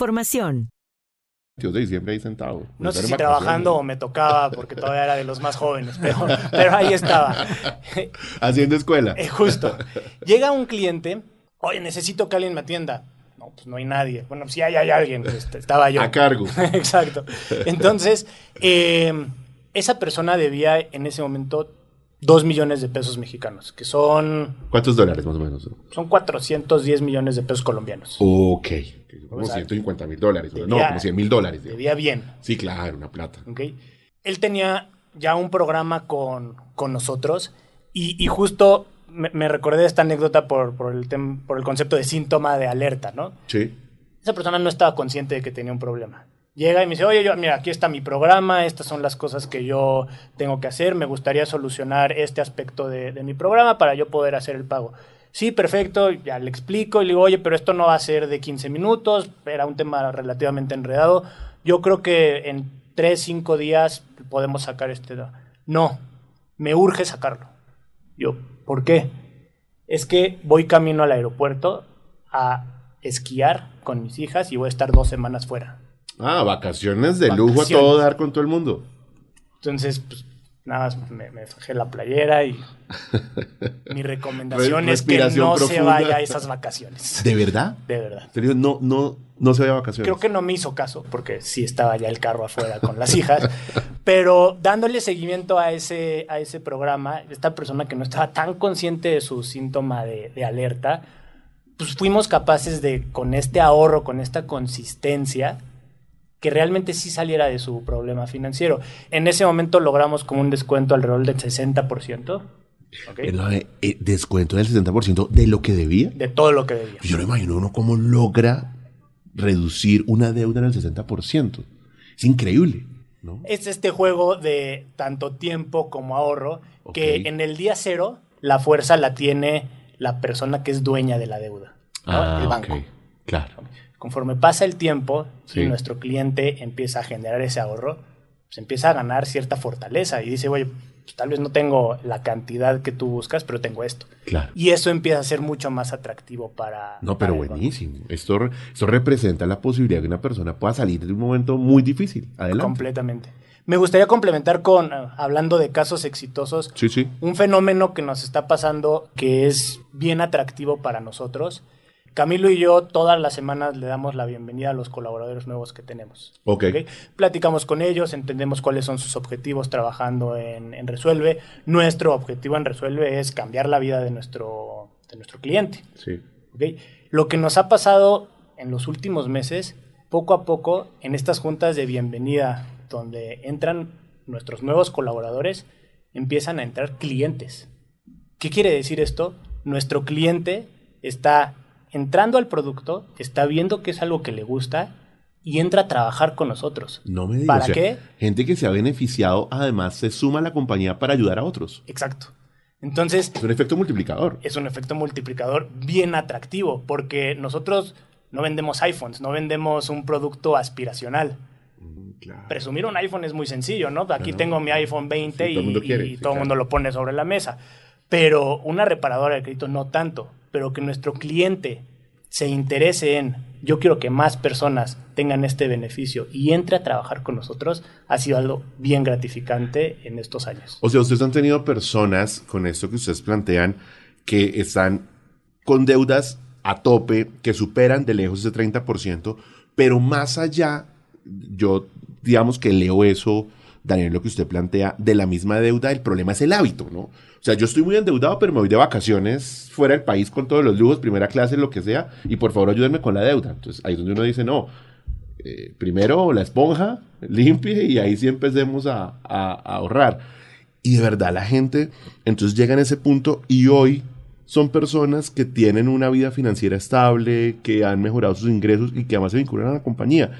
información. 0.00 0.70
de 1.56 1.78
diciembre 1.78 2.14
ahí 2.14 2.20
sentado. 2.20 2.66
No 2.78 2.90
sé 2.90 3.06
si 3.06 3.12
trabajando 3.12 3.74
o 3.74 3.82
me 3.82 3.96
tocaba 3.96 4.50
porque 4.50 4.74
todavía 4.74 5.04
era 5.04 5.16
de 5.16 5.24
los 5.24 5.40
más 5.40 5.56
jóvenes, 5.56 5.98
pero, 6.00 6.26
pero 6.50 6.74
ahí 6.74 6.94
estaba. 6.94 7.46
Haciendo 8.40 8.76
escuela. 8.76 9.14
Eh, 9.18 9.28
justo. 9.28 9.76
Llega 10.24 10.52
un 10.52 10.64
cliente, 10.64 11.20
oye, 11.58 11.80
necesito 11.80 12.30
que 12.30 12.36
alguien 12.36 12.54
me 12.54 12.60
atienda. 12.60 13.04
No, 13.36 13.50
pues 13.54 13.66
no 13.66 13.76
hay 13.76 13.84
nadie. 13.84 14.24
Bueno, 14.26 14.48
sí 14.48 14.62
hay, 14.62 14.76
hay 14.76 14.88
alguien, 14.88 15.22
pues, 15.22 15.48
estaba 15.54 15.90
yo. 15.90 16.00
A 16.00 16.10
cargo. 16.10 16.46
Exacto. 16.72 17.26
Entonces, 17.66 18.26
eh, 18.62 19.12
esa 19.74 19.98
persona 19.98 20.38
debía 20.38 20.78
en 20.80 21.06
ese 21.06 21.20
momento 21.20 21.74
dos 22.22 22.44
millones 22.44 22.80
de 22.80 22.88
pesos 22.88 23.18
mexicanos, 23.18 23.72
que 23.72 23.84
son... 23.84 24.56
¿Cuántos 24.70 24.96
dólares 24.96 25.24
más 25.26 25.36
o 25.36 25.38
menos? 25.38 25.68
Son 25.90 26.08
410 26.08 27.02
millones 27.02 27.36
de 27.36 27.42
pesos 27.42 27.62
colombianos. 27.62 28.16
Ok. 28.18 28.68
Como 29.28 29.42
o 29.42 29.44
sea, 29.44 29.56
150 29.56 30.06
mil 30.06 30.18
dólares. 30.18 30.52
Debía, 30.52 30.66
no, 30.66 30.86
como 30.86 31.00
100 31.00 31.16
mil 31.16 31.28
dólares. 31.28 31.64
Debía 31.64 31.94
bien. 31.94 32.24
Sí, 32.40 32.56
claro, 32.56 32.96
una 32.96 33.10
plata. 33.10 33.40
Okay. 33.50 33.78
Él 34.24 34.38
tenía 34.40 34.90
ya 35.14 35.34
un 35.34 35.50
programa 35.50 36.06
con, 36.06 36.56
con 36.74 36.92
nosotros 36.92 37.54
y, 37.92 38.22
y 38.22 38.26
justo 38.28 38.86
me, 39.08 39.30
me, 39.32 39.48
recordé 39.48 39.84
esta 39.84 40.02
anécdota 40.02 40.46
por, 40.46 40.76
por, 40.76 40.94
el 40.94 41.08
tem, 41.08 41.40
por 41.40 41.58
el 41.58 41.64
concepto 41.64 41.96
de 41.96 42.04
síntoma 42.04 42.58
de 42.58 42.68
alerta, 42.68 43.12
¿no? 43.14 43.32
Sí. 43.46 43.76
Esa 44.22 44.34
persona 44.34 44.58
no 44.58 44.68
estaba 44.68 44.94
consciente 44.94 45.34
de 45.34 45.42
que 45.42 45.50
tenía 45.50 45.72
un 45.72 45.78
problema. 45.78 46.26
Llega 46.54 46.82
y 46.82 46.86
me 46.86 46.90
dice, 46.90 47.04
oye, 47.04 47.24
yo, 47.24 47.36
mira, 47.36 47.54
aquí 47.54 47.70
está 47.70 47.88
mi 47.88 48.00
programa, 48.00 48.66
estas 48.66 48.86
son 48.86 49.02
las 49.02 49.16
cosas 49.16 49.46
que 49.46 49.64
yo 49.64 50.08
tengo 50.36 50.60
que 50.60 50.66
hacer, 50.66 50.94
me 50.94 51.06
gustaría 51.06 51.46
solucionar 51.46 52.12
este 52.12 52.40
aspecto 52.40 52.88
de, 52.88 53.12
de 53.12 53.22
mi 53.22 53.34
programa 53.34 53.78
para 53.78 53.94
yo 53.94 54.08
poder 54.08 54.34
hacer 54.34 54.56
el 54.56 54.64
pago. 54.64 54.92
Sí, 55.32 55.52
perfecto, 55.52 56.10
ya 56.10 56.38
le 56.38 56.50
explico 56.50 57.02
y 57.02 57.04
le 57.04 57.10
digo, 57.10 57.22
oye, 57.22 57.38
pero 57.38 57.54
esto 57.54 57.72
no 57.72 57.86
va 57.86 57.94
a 57.94 57.98
ser 57.98 58.26
de 58.26 58.40
15 58.40 58.68
minutos, 58.68 59.30
era 59.46 59.66
un 59.66 59.76
tema 59.76 60.10
relativamente 60.12 60.74
enredado. 60.74 61.24
Yo 61.64 61.80
creo 61.80 62.02
que 62.02 62.48
en 62.48 62.70
3, 62.96 63.20
5 63.20 63.56
días 63.56 64.02
podemos 64.28 64.62
sacar 64.62 64.90
este. 64.90 65.16
No, 65.66 65.98
me 66.56 66.74
urge 66.74 67.04
sacarlo. 67.04 67.46
Yo, 68.16 68.36
¿por 68.64 68.84
qué? 68.84 69.10
Es 69.86 70.04
que 70.04 70.38
voy 70.42 70.66
camino 70.66 71.02
al 71.02 71.12
aeropuerto 71.12 71.84
a 72.32 72.64
esquiar 73.02 73.70
con 73.84 74.02
mis 74.02 74.18
hijas 74.18 74.52
y 74.52 74.56
voy 74.56 74.66
a 74.66 74.68
estar 74.68 74.92
dos 74.92 75.08
semanas 75.08 75.46
fuera. 75.46 75.78
Ah, 76.18 76.42
vacaciones 76.42 77.18
de 77.18 77.28
lujo 77.28 77.62
a 77.62 77.66
todo 77.66 77.98
dar 77.98 78.16
con 78.16 78.32
todo 78.32 78.42
el 78.42 78.48
mundo. 78.48 78.84
Entonces, 79.54 80.00
pues 80.00 80.24
nada 80.64 80.84
más 80.84 81.10
me, 81.10 81.30
me 81.30 81.46
fajé 81.46 81.74
la 81.74 81.90
playera 81.90 82.44
y 82.44 82.58
mi 83.94 84.02
recomendación 84.02 84.88
es 84.88 85.02
que 85.02 85.18
no 85.18 85.54
profunda. 85.54 85.66
se 85.66 85.80
vaya 85.80 86.16
a 86.16 86.20
esas 86.20 86.46
vacaciones. 86.46 87.22
¿De 87.24 87.34
verdad? 87.34 87.76
De 87.88 87.98
verdad. 87.98 88.28
No, 88.54 88.78
no, 88.80 89.16
no 89.38 89.54
se 89.54 89.62
vaya 89.62 89.72
a 89.72 89.76
vacaciones. 89.76 90.06
Creo 90.06 90.20
que 90.20 90.28
no 90.28 90.42
me 90.42 90.52
hizo 90.52 90.74
caso 90.74 91.04
porque 91.10 91.40
sí 91.40 91.64
estaba 91.64 91.96
ya 91.96 92.08
el 92.08 92.20
carro 92.20 92.44
afuera 92.44 92.78
con 92.80 92.98
las 92.98 93.14
hijas, 93.14 93.48
pero 94.04 94.58
dándole 94.60 95.00
seguimiento 95.00 95.58
a 95.58 95.72
ese, 95.72 96.26
a 96.28 96.38
ese 96.38 96.60
programa, 96.60 97.22
esta 97.30 97.54
persona 97.54 97.86
que 97.86 97.96
no 97.96 98.04
estaba 98.04 98.32
tan 98.32 98.54
consciente 98.54 99.08
de 99.08 99.20
su 99.20 99.42
síntoma 99.42 100.04
de, 100.04 100.30
de 100.34 100.44
alerta, 100.44 101.02
pues 101.76 101.94
fuimos 101.94 102.28
capaces 102.28 102.82
de, 102.82 103.06
con 103.10 103.32
este 103.32 103.60
ahorro, 103.60 104.04
con 104.04 104.20
esta 104.20 104.46
consistencia, 104.46 105.58
que 106.40 106.50
realmente 106.50 106.94
sí 106.94 107.10
saliera 107.10 107.46
de 107.46 107.58
su 107.58 107.84
problema 107.84 108.26
financiero. 108.26 108.80
En 109.10 109.28
ese 109.28 109.44
momento 109.44 109.78
logramos 109.78 110.24
como 110.24 110.40
un 110.40 110.50
descuento 110.50 110.94
alrededor 110.94 111.26
del 111.26 111.36
60%. 111.36 112.42
¿okay? 113.10 113.28
El, 113.28 113.66
eh, 113.82 113.96
descuento 114.00 114.56
del 114.56 114.66
60% 114.66 115.28
de 115.28 115.46
lo 115.46 115.60
que 115.60 115.74
debía. 115.74 116.10
De 116.10 116.28
todo 116.28 116.52
lo 116.52 116.66
que 116.66 116.74
debía. 116.74 117.00
Yo 117.02 117.18
no 117.18 117.22
imagino 117.22 117.56
uno 117.56 117.72
cómo 117.72 117.94
logra 117.96 118.74
reducir 119.34 120.02
una 120.06 120.32
deuda 120.32 120.60
en 120.60 120.66
el 120.66 120.72
60%. 120.72 121.64
Es 122.16 122.24
increíble. 122.24 122.86
¿no? 123.22 123.42
Es 123.44 123.66
este 123.66 123.90
juego 123.90 124.36
de 124.36 124.86
tanto 124.96 125.36
tiempo 125.36 125.90
como 125.90 126.16
ahorro 126.16 126.62
okay. 126.84 127.22
que 127.22 127.28
en 127.28 127.42
el 127.42 127.58
día 127.58 127.76
cero 127.76 128.18
la 128.40 128.58
fuerza 128.58 128.96
la 128.96 129.14
tiene 129.14 129.68
la 129.98 130.22
persona 130.22 130.62
que 130.62 130.70
es 130.70 130.82
dueña 130.82 131.18
de 131.18 131.26
la 131.26 131.38
deuda. 131.38 131.74
¿no? 132.06 132.12
Ah, 132.12 132.38
el 132.40 132.48
banco. 132.48 132.72
Okay. 132.72 132.86
Claro. 133.26 133.62
Conforme 134.00 134.34
pasa 134.34 134.64
el 134.64 134.76
tiempo 134.76 135.26
sí. 135.44 135.60
y 135.60 135.66
nuestro 135.66 135.98
cliente 135.98 136.64
empieza 136.64 137.00
a 137.00 137.02
generar 137.02 137.42
ese 137.42 137.60
ahorro, 137.60 137.98
pues 138.46 138.56
empieza 138.56 138.88
a 138.88 138.94
ganar 138.94 139.26
cierta 139.26 139.56
fortaleza 139.56 140.22
y 140.22 140.30
dice, 140.30 140.48
oye, 140.48 140.68
pues 141.04 141.14
tal 141.16 141.28
vez 141.28 141.38
no 141.38 141.52
tengo 141.52 141.98
la 142.02 142.22
cantidad 142.22 142.80
que 142.80 142.92
tú 142.92 143.08
buscas, 143.08 143.44
pero 143.44 143.60
tengo 143.60 143.84
esto. 143.84 144.06
Claro. 144.24 144.50
Y 144.54 144.70
eso 144.70 144.88
empieza 144.88 145.18
a 145.18 145.22
ser 145.22 145.42
mucho 145.42 145.70
más 145.70 145.92
atractivo 145.92 146.50
para... 146.50 146.96
No, 147.02 147.18
pero 147.18 147.36
para 147.36 147.48
buenísimo. 147.48 147.98
Esto, 148.08 148.48
esto 148.72 148.86
representa 148.86 149.44
la 149.44 149.60
posibilidad 149.60 149.98
de 149.98 150.04
que 150.04 150.08
una 150.08 150.22
persona 150.22 150.56
pueda 150.56 150.72
salir 150.72 151.04
de 151.04 151.12
un 151.12 151.18
momento 151.18 151.58
muy 151.58 151.82
difícil. 151.82 152.26
Adelante. 152.38 152.64
Completamente. 152.64 153.28
Me 153.66 153.76
gustaría 153.76 154.06
complementar 154.06 154.62
con, 154.62 154.90
hablando 155.18 155.58
de 155.58 155.68
casos 155.68 156.06
exitosos, 156.06 156.72
sí, 156.74 156.88
sí. 156.88 157.06
un 157.20 157.36
fenómeno 157.36 157.92
que 157.92 158.00
nos 158.00 158.24
está 158.24 158.48
pasando 158.48 159.10
que 159.14 159.46
es 159.46 159.80
bien 159.92 160.22
atractivo 160.22 160.78
para 160.78 161.00
nosotros 161.00 161.62
Camilo 162.14 162.50
y 162.50 162.58
yo 162.58 162.82
todas 162.82 163.20
las 163.20 163.34
semanas 163.34 163.76
le 163.76 163.86
damos 163.86 164.14
la 164.14 164.26
bienvenida 164.26 164.70
a 164.70 164.72
los 164.72 164.88
colaboradores 164.88 165.46
nuevos 165.46 165.72
que 165.72 165.82
tenemos. 165.82 166.40
Ok. 166.44 166.64
Platicamos 167.16 167.66
con 167.66 167.82
ellos, 167.82 168.12
entendemos 168.12 168.62
cuáles 168.62 168.84
son 168.84 168.98
sus 168.98 169.16
objetivos 169.16 169.70
trabajando 169.70 170.36
en, 170.36 170.74
en 170.74 170.86
Resuelve. 170.86 171.38
Nuestro 171.66 172.14
objetivo 172.14 172.56
en 172.56 172.64
Resuelve 172.64 173.20
es 173.20 173.32
cambiar 173.32 173.68
la 173.68 173.78
vida 173.78 174.00
de 174.00 174.10
nuestro, 174.10 174.90
de 175.08 175.16
nuestro 175.16 175.40
cliente. 175.40 175.84
Sí. 175.94 176.20
¿ok? 176.54 176.62
Lo 177.10 177.28
que 177.28 177.36
nos 177.36 177.58
ha 177.58 177.68
pasado 177.68 178.28
en 178.56 178.70
los 178.70 178.88
últimos 178.88 179.28
meses, 179.28 179.76
poco 180.08 180.34
a 180.34 180.44
poco, 180.44 180.88
en 181.00 181.14
estas 181.14 181.38
juntas 181.38 181.76
de 181.76 181.86
bienvenida, 181.86 182.66
donde 182.88 183.40
entran 183.44 183.92
nuestros 184.26 184.62
nuevos 184.62 184.90
colaboradores, 184.90 185.66
empiezan 186.12 186.58
a 186.58 186.62
entrar 186.62 186.98
clientes. 186.98 187.68
¿Qué 188.38 188.50
quiere 188.50 188.72
decir 188.72 189.00
esto? 189.00 189.34
Nuestro 189.64 190.04
cliente 190.04 190.66
está 191.02 191.54
entrando 191.92 192.38
al 192.38 192.46
producto, 192.48 193.06
está 193.18 193.46
viendo 193.46 193.82
que 193.82 193.90
es 193.90 194.02
algo 194.02 194.22
que 194.22 194.32
le 194.32 194.42
gusta 194.42 194.94
y 195.42 195.58
entra 195.60 195.82
a 195.82 195.88
trabajar 195.88 196.34
con 196.34 196.48
nosotros. 196.48 197.00
No 197.04 197.26
me 197.26 197.36
digas. 197.38 197.46
¿Para 197.46 197.62
o 197.62 197.66
sea, 197.66 197.74
qué? 197.74 197.96
Gente 198.18 198.44
que 198.44 198.56
se 198.56 198.66
ha 198.66 198.70
beneficiado, 198.70 199.48
además 199.50 199.94
se 199.96 200.10
suma 200.10 200.40
a 200.40 200.42
la 200.42 200.52
compañía 200.52 200.98
para 200.98 201.14
ayudar 201.14 201.38
a 201.38 201.44
otros. 201.44 201.82
Exacto. 201.86 202.28
Entonces, 202.82 203.32
Es 203.34 203.42
un 203.42 203.50
efecto 203.50 203.76
multiplicador. 203.76 204.38
es 204.42 204.56
un 204.56 204.66
efecto 204.66 204.94
multiplicador 204.94 205.68
bien 205.74 206.14
atractivo, 206.14 206.82
porque 206.86 207.34
nosotros 207.34 207.94
no 208.30 208.42
vendemos 208.42 208.80
iPhones, 208.82 209.20
no 209.20 209.30
vendemos 209.30 209.90
un 209.90 210.04
producto 210.06 210.56
aspiracional. 210.56 211.36
Claro. 212.20 212.42
Presumir 212.48 212.84
un 212.84 212.96
iPhone 212.98 213.24
es 213.24 213.32
muy 213.32 213.46
sencillo, 213.46 213.90
¿no? 213.90 214.02
Aquí 214.02 214.24
Claro. 214.24 214.36
tengo 214.36 214.60
mi 214.60 214.70
iPhone 214.72 215.08
20 215.08 215.46
Sí, 215.46 215.54
todo 215.54 215.60
el 215.60 215.62
y, 215.62 215.64
mundo 215.64 215.80
quiere, 215.80 216.06
y 216.06 216.10
sí, 216.10 216.16
todo 216.16 216.18
el 216.18 216.34
claro. 216.34 216.38
mundo 216.40 216.54
lo 216.54 216.68
pone 216.68 216.92
sobre 216.92 217.12
la 217.14 217.24
mesa. 217.24 217.56
Pero 218.10 218.58
una 218.58 218.84
reparadora 218.84 219.36
de 219.36 219.42
crédito 219.42 219.68
no 219.68 219.86
tanto, 219.86 220.30
pero 220.50 220.72
que 220.72 220.80
nuestro 220.80 221.12
cliente 221.12 221.82
se 222.28 222.46
interese 222.46 223.16
en, 223.18 223.36
yo 223.62 223.78
quiero 223.80 223.98
que 223.98 224.08
más 224.08 224.36
personas 224.36 224.96
tengan 225.14 225.44
este 225.44 225.68
beneficio 225.68 226.28
y 226.32 226.52
entre 226.52 226.76
a 226.76 226.82
trabajar 226.82 227.22
con 227.22 227.34
nosotros, 227.34 227.82
ha 228.06 228.18
sido 228.18 228.38
algo 228.38 228.62
bien 228.78 229.02
gratificante 229.02 229.98
en 230.04 230.18
estos 230.18 230.46
años. 230.46 230.78
O 230.80 230.88
sea, 230.88 231.00
ustedes 231.00 231.22
han 231.22 231.32
tenido 231.32 231.64
personas 231.64 232.40
con 232.40 232.66
esto 232.66 232.88
que 232.88 232.96
ustedes 232.96 233.20
plantean 233.20 233.76
que 234.24 234.60
están 234.60 235.08
con 235.64 235.86
deudas 235.86 236.38
a 236.62 236.82
tope, 236.82 237.30
que 237.42 237.52
superan 237.52 238.04
de 238.04 238.14
lejos 238.14 238.40
ese 238.40 238.52
30%, 238.52 239.36
pero 239.74 239.98
más 239.98 240.38
allá, 240.38 240.86
yo 241.24 241.86
digamos 242.22 242.58
que 242.58 242.72
leo 242.72 243.02
eso, 243.02 243.48
Daniel, 243.82 244.12
lo 244.12 244.20
que 244.22 244.28
usted 244.28 244.46
plantea, 244.46 244.94
de 244.98 245.14
la 245.14 245.26
misma 245.26 245.58
deuda, 245.60 245.90
el 245.92 246.00
problema 246.00 246.32
es 246.32 246.42
el 246.42 246.52
hábito, 246.52 246.88
¿no? 246.92 247.00
O 247.00 247.42
sea, 247.42 247.54
yo 247.54 247.64
estoy 247.64 247.82
muy 247.82 247.96
endeudado, 247.96 248.38
pero 248.38 248.52
me 248.52 248.58
voy 248.60 248.68
de 248.68 248.76
vacaciones 248.76 249.70
fuera 249.72 249.94
del 249.94 250.04
país 250.04 250.30
con 250.30 250.46
todos 250.46 250.62
los 250.64 250.78
lujos, 250.78 250.98
primera 250.98 251.28
clase, 251.28 251.56
lo 251.56 251.70
que 251.70 251.80
sea, 251.80 252.10
y 252.24 252.36
por 252.36 252.52
favor 252.52 252.68
ayúdenme 252.70 253.00
con 253.00 253.14
la 253.14 253.22
deuda. 253.22 253.50
Entonces, 253.52 253.82
ahí 253.84 253.92
es 253.94 253.98
donde 253.98 254.12
uno 254.12 254.22
dice, 254.22 254.44
no, 254.44 254.66
eh, 255.38 255.72
primero 255.78 256.32
la 256.34 256.42
esponja, 256.42 257.00
limpie 257.26 257.84
y 257.84 257.98
ahí 257.98 258.16
sí 258.16 258.28
empecemos 258.28 258.86
a, 258.86 259.14
a- 259.24 259.52
a 259.52 259.76
ahorrar. 259.76 260.18
Y 260.82 260.96
de 260.96 261.02
verdad 261.02 261.32
la 261.32 261.44
gente, 261.44 261.88
entonces 262.26 262.56
llega 262.56 262.74
en 262.74 262.80
ese 262.80 262.96
punto 262.98 263.40
y 263.48 263.68
hoy 263.68 264.02
son 264.44 264.68
personas 264.70 265.30
que 265.30 265.44
tienen 265.44 265.88
una 265.88 266.10
vida 266.10 266.30
financiera 266.32 266.76
estable, 266.76 267.56
que 267.62 267.84
han 267.84 268.02
mejorado 268.02 268.34
sus 268.34 268.50
ingresos 268.50 268.90
y 268.94 269.04
que 269.04 269.16
además 269.16 269.32
se 269.32 269.38
vinculan 269.38 269.68
a 269.68 269.72
la 269.74 269.82
compañía. 269.82 270.32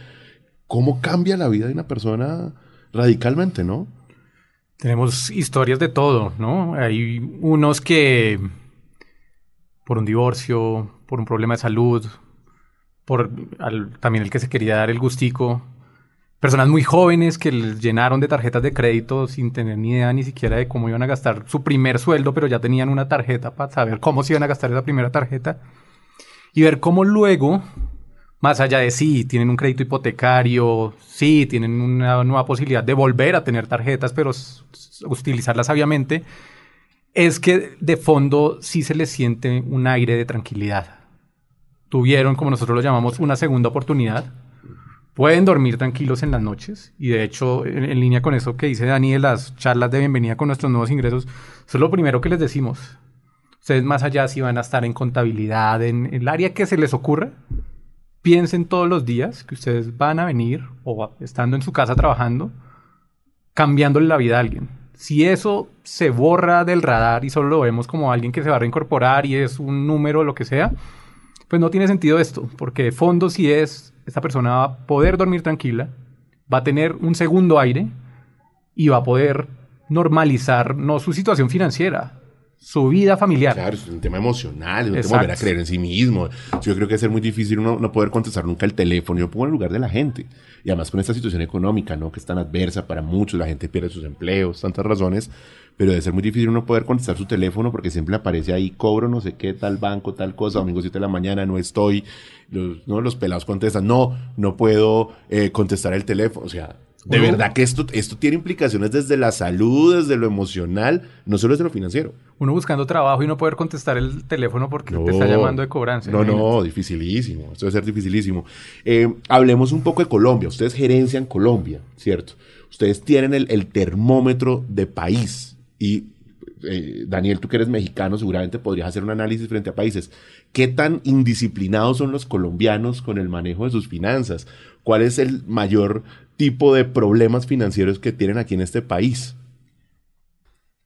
¿Cómo 0.66 1.00
cambia 1.00 1.37
la 1.37 1.48
vida 1.48 1.66
de 1.66 1.72
una 1.72 1.87
persona 1.88 2.53
radicalmente, 2.92 3.64
no? 3.64 3.87
Tenemos 4.79 5.31
historias 5.31 5.79
de 5.79 5.88
todo, 5.88 6.33
¿no? 6.38 6.74
Hay 6.74 7.18
unos 7.40 7.81
que 7.81 8.40
por 9.85 9.98
un 9.98 10.05
divorcio, 10.05 10.90
por 11.07 11.18
un 11.18 11.24
problema 11.26 11.55
de 11.55 11.59
salud, 11.59 12.07
por 13.05 13.31
al- 13.59 13.98
también 14.00 14.24
el 14.24 14.31
que 14.31 14.38
se 14.38 14.48
quería 14.48 14.76
dar 14.76 14.90
el 14.90 14.98
gustico, 14.98 15.62
personas 16.40 16.68
muy 16.68 16.83
jóvenes 16.83 17.38
que 17.38 17.50
llenaron 17.50 18.20
de 18.20 18.29
tarjetas 18.29 18.62
de 18.62 18.72
crédito 18.72 19.26
sin 19.29 19.53
tener 19.53 19.79
ni 19.79 19.92
idea 19.92 20.12
ni 20.12 20.22
siquiera 20.24 20.57
de 20.57 20.68
cómo 20.68 20.88
iban 20.88 21.03
a 21.03 21.07
gastar 21.07 21.44
su 21.46 21.62
primer 21.62 21.98
sueldo, 21.98 22.35
pero 22.35 22.46
ya 22.46 22.61
tenían 22.61 22.88
una 22.88 23.09
tarjeta 23.09 23.55
para 23.55 23.72
saber 23.72 24.00
cómo 24.00 24.22
se 24.22 24.35
iban 24.35 24.42
a 24.44 24.46
gastar 24.48 24.70
esa 24.70 24.85
primera 24.85 25.11
tarjeta 25.11 25.61
y 26.55 26.62
ver 26.62 26.81
cómo 26.81 27.05
luego, 27.05 27.62
más 28.40 28.59
allá 28.61 28.79
de 28.79 28.90
sí, 28.90 29.24
tienen 29.24 29.50
un 29.50 29.57
crédito 29.57 29.83
hipotecario, 29.83 30.94
sí, 31.07 31.46
tienen 31.46 31.81
una 31.81 32.24
nueva 32.24 32.46
posibilidad 32.46 32.83
de 32.83 32.94
volver 32.94 33.37
a 33.37 33.44
tener 33.44 33.66
tarjetas, 33.66 34.12
pero 34.14 34.31
utilizarlas 35.05 35.66
sabiamente, 35.66 36.24
es 37.12 37.38
que 37.38 37.76
de 37.81 37.96
fondo 37.96 38.59
sí 38.62 38.83
se 38.83 38.94
les 38.94 39.11
siente 39.11 39.62
un 39.66 39.87
aire 39.87 40.16
de 40.16 40.24
tranquilidad. 40.24 41.00
Tuvieron, 41.90 42.35
como 42.35 42.50
nosotros 42.50 42.76
lo 42.76 42.83
llamamos, 42.83 43.18
una 43.18 43.37
segunda 43.37 43.68
oportunidad. 43.68 44.33
Pueden 45.12 45.44
dormir 45.44 45.76
tranquilos 45.76 46.22
en 46.22 46.31
las 46.31 46.40
noches 46.40 46.94
y 46.98 47.09
de 47.09 47.24
hecho, 47.24 47.66
en, 47.66 47.85
en 47.85 48.00
línea 48.00 48.22
con 48.22 48.33
eso 48.33 48.57
que 48.57 48.66
dice 48.66 48.87
Dani 48.87 49.12
de 49.12 49.18
las 49.18 49.55
charlas 49.57 49.90
de 49.90 49.98
bienvenida 49.98 50.37
con 50.37 50.46
nuestros 50.46 50.70
nuevos 50.70 50.90
ingresos, 50.90 51.24
eso 51.24 51.76
es 51.76 51.81
lo 51.81 51.90
primero 51.90 52.22
que 52.22 52.31
les 52.31 52.38
decimos. 52.38 52.96
Ustedes 53.59 53.85
más 53.85 54.03
allá 54.03 54.29
si 54.29 54.40
van 54.40 54.57
a 54.57 54.62
estar 54.62 54.85
en 54.87 54.94
contabilidad, 54.94 55.83
en 55.83 56.14
el 56.14 56.26
área 56.29 56.55
que 56.55 56.64
se 56.64 56.79
les 56.79 56.94
ocurra, 56.94 57.33
piensen 58.22 58.64
todos 58.64 58.88
los 58.88 59.04
días 59.04 59.44
que 59.44 59.54
ustedes 59.54 59.96
van 59.96 60.18
a 60.18 60.24
venir 60.24 60.64
o 60.85 61.14
estando 61.20 61.56
en 61.56 61.62
su 61.62 61.72
casa 61.72 61.94
trabajando, 61.94 62.50
cambiándole 63.54 64.06
la 64.06 64.16
vida 64.16 64.37
a 64.37 64.40
alguien. 64.40 64.68
Si 64.94 65.24
eso 65.24 65.68
se 65.83 66.11
borra 66.11 66.64
del 66.64 66.83
radar 66.83 67.24
y 67.24 67.30
solo 67.30 67.48
lo 67.48 67.61
vemos 67.61 67.87
como 67.87 68.12
alguien 68.12 68.33
que 68.33 68.42
se 68.42 68.50
va 68.50 68.56
a 68.56 68.59
reincorporar 68.59 69.24
y 69.24 69.37
es 69.37 69.59
un 69.59 69.87
número 69.87 70.20
o 70.20 70.24
lo 70.24 70.35
que 70.35 70.44
sea, 70.44 70.72
pues 71.48 71.59
no 71.59 71.70
tiene 71.70 71.88
sentido 71.88 72.18
esto, 72.18 72.48
porque 72.59 72.85
de 72.85 72.92
fondo 72.92 73.30
si 73.30 73.50
es, 73.50 73.94
esta 74.06 74.20
persona 74.20 74.50
va 74.50 74.64
a 74.64 74.87
poder 74.87 75.16
dormir 75.16 75.42
tranquila, 75.42 75.88
va 76.52 76.59
a 76.59 76.64
tener 76.64 76.94
un 76.96 77.14
segundo 77.14 77.59
aire 77.59 77.88
y 78.74 78.88
va 78.88 78.98
a 78.98 79.02
poder 79.02 79.48
normalizar 79.88 80.76
no 80.76 81.00
su 81.00 81.12
situación 81.12 81.50
financiera, 81.50 82.19
su 82.62 82.88
vida 82.88 83.16
familiar. 83.16 83.54
Claro, 83.54 83.74
es 83.74 83.88
un 83.88 84.00
tema 84.00 84.18
emocional, 84.18 84.84
es 84.84 84.86
un 84.86 84.92
tema 84.92 84.98
Exacto. 84.98 85.16
volver 85.16 85.30
a 85.30 85.36
creer 85.36 85.58
en 85.58 85.66
sí 85.66 85.78
mismo. 85.78 86.28
Yo 86.60 86.74
creo 86.74 86.86
que 86.86 86.94
es 86.94 87.08
muy 87.08 87.22
difícil 87.22 87.58
uno 87.58 87.78
no 87.80 87.90
poder 87.90 88.10
contestar 88.10 88.44
nunca 88.44 88.66
el 88.66 88.74
teléfono. 88.74 89.18
Yo 89.18 89.30
pongo 89.30 89.46
en 89.46 89.48
el 89.48 89.52
lugar 89.54 89.72
de 89.72 89.78
la 89.78 89.88
gente. 89.88 90.26
Y 90.62 90.68
además 90.68 90.90
con 90.90 91.00
esta 91.00 91.14
situación 91.14 91.40
económica, 91.40 91.96
¿no? 91.96 92.12
Que 92.12 92.20
es 92.20 92.26
tan 92.26 92.36
adversa 92.36 92.86
para 92.86 93.00
muchos, 93.00 93.40
la 93.40 93.46
gente 93.46 93.70
pierde 93.70 93.88
sus 93.88 94.04
empleos, 94.04 94.60
tantas 94.60 94.84
razones. 94.84 95.30
Pero 95.78 95.92
debe 95.92 96.02
ser 96.02 96.12
muy 96.12 96.22
difícil 96.22 96.50
uno 96.50 96.66
poder 96.66 96.84
contestar 96.84 97.16
su 97.16 97.24
teléfono 97.24 97.72
porque 97.72 97.90
siempre 97.90 98.14
aparece 98.14 98.52
ahí, 98.52 98.68
cobro 98.70 99.08
no 99.08 99.22
sé 99.22 99.36
qué, 99.36 99.54
tal 99.54 99.78
banco, 99.78 100.12
tal 100.12 100.34
cosa, 100.36 100.58
domingo 100.58 100.82
7 100.82 100.92
de 100.92 101.00
la 101.00 101.08
mañana, 101.08 101.46
no 101.46 101.56
estoy. 101.56 102.04
Los, 102.50 102.86
¿no? 102.86 103.00
los 103.00 103.16
pelados 103.16 103.46
contestan, 103.46 103.86
no, 103.86 104.18
no 104.36 104.58
puedo 104.58 105.12
eh, 105.30 105.50
contestar 105.50 105.94
el 105.94 106.04
teléfono. 106.04 106.44
O 106.44 106.50
sea, 106.50 106.76
de 107.04 107.18
Uno- 107.18 107.28
verdad 107.30 107.52
que 107.54 107.62
esto, 107.62 107.86
esto 107.92 108.16
tiene 108.18 108.36
implicaciones 108.36 108.90
desde 108.90 109.16
la 109.16 109.32
salud, 109.32 109.96
desde 109.96 110.16
lo 110.16 110.26
emocional, 110.26 111.08
no 111.24 111.38
solo 111.38 111.54
desde 111.54 111.64
lo 111.64 111.70
financiero. 111.70 112.12
Uno 112.38 112.52
buscando 112.52 112.84
trabajo 112.86 113.22
y 113.22 113.26
no 113.26 113.36
poder 113.38 113.56
contestar 113.56 113.96
el 113.96 114.24
teléfono 114.24 114.68
porque 114.68 114.94
te 114.94 115.10
está 115.10 115.26
llamando 115.26 115.62
de 115.62 115.68
cobranza. 115.68 116.10
No, 116.10 116.18
imagínate. 116.22 116.42
no, 116.42 116.62
dificilísimo. 116.62 117.50
Esto 117.52 117.66
debe 117.66 117.72
ser 117.72 117.84
dificilísimo. 117.84 118.44
Eh, 118.84 119.12
hablemos 119.28 119.72
un 119.72 119.82
poco 119.82 120.02
de 120.02 120.08
Colombia. 120.08 120.48
Ustedes 120.48 120.74
gerencian 120.74 121.24
Colombia, 121.26 121.80
¿cierto? 121.96 122.34
Ustedes 122.70 123.02
tienen 123.02 123.34
el, 123.34 123.46
el 123.50 123.66
termómetro 123.66 124.64
de 124.68 124.86
país. 124.86 125.56
Y 125.78 126.04
eh, 126.62 127.04
Daniel, 127.08 127.40
tú 127.40 127.48
que 127.48 127.56
eres 127.56 127.68
mexicano, 127.68 128.18
seguramente 128.18 128.58
podrías 128.58 128.88
hacer 128.88 129.02
un 129.02 129.10
análisis 129.10 129.48
frente 129.48 129.70
a 129.70 129.74
países. 129.74 130.10
¿Qué 130.52 130.68
tan 130.68 131.00
indisciplinados 131.04 131.96
son 131.98 132.12
los 132.12 132.26
colombianos 132.26 133.00
con 133.02 133.18
el 133.18 133.28
manejo 133.28 133.64
de 133.64 133.70
sus 133.70 133.88
finanzas? 133.88 134.46
¿Cuál 134.82 135.02
es 135.02 135.18
el 135.18 135.42
mayor 135.46 136.02
tipo 136.40 136.74
de 136.74 136.87
problemas 136.87 137.44
financieros 137.46 137.98
que 137.98 138.12
tienen 138.12 138.38
aquí 138.38 138.55
en 138.55 138.62
este 138.62 138.81
país? 138.81 139.37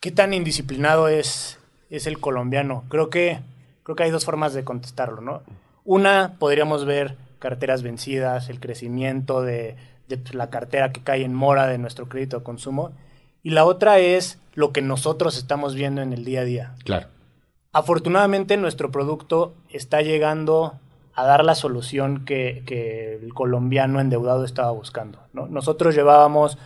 ¿Qué 0.00 0.10
tan 0.10 0.34
indisciplinado 0.34 1.06
es, 1.06 1.60
es 1.90 2.08
el 2.08 2.18
colombiano? 2.18 2.82
Creo 2.88 3.08
que, 3.08 3.38
creo 3.84 3.94
que 3.94 4.02
hay 4.02 4.10
dos 4.10 4.24
formas 4.24 4.52
de 4.52 4.64
contestarlo, 4.64 5.20
¿no? 5.20 5.42
Una, 5.84 6.34
podríamos 6.40 6.84
ver 6.84 7.16
carteras 7.38 7.84
vencidas, 7.84 8.48
el 8.48 8.58
crecimiento 8.58 9.42
de, 9.42 9.76
de, 10.08 10.18
la 10.32 10.50
cartera 10.50 10.90
que 10.90 11.04
cae 11.04 11.22
en 11.22 11.34
mora 11.34 11.68
de 11.68 11.78
nuestro 11.78 12.08
crédito 12.08 12.38
de 12.40 12.42
consumo. 12.42 12.90
Y 13.44 13.50
la 13.50 13.64
otra 13.64 14.00
es 14.00 14.40
lo 14.54 14.72
que 14.72 14.82
nosotros 14.82 15.38
estamos 15.38 15.76
viendo 15.76 16.02
en 16.02 16.12
el 16.12 16.24
día 16.24 16.40
a 16.40 16.44
día. 16.44 16.74
Claro. 16.82 17.06
Afortunadamente 17.70 18.56
nuestro 18.56 18.90
producto 18.90 19.54
está 19.70 20.02
llegando 20.02 20.80
a 21.16 21.24
dar 21.24 21.44
la 21.44 21.54
solución 21.54 22.24
que, 22.24 22.62
que 22.66 23.20
el 23.22 23.32
colombiano 23.34 24.00
endeudado 24.00 24.44
estaba 24.44 24.70
buscando. 24.72 25.18
¿no? 25.32 25.46
Nosotros 25.46 25.94
llevábamos, 25.94 26.58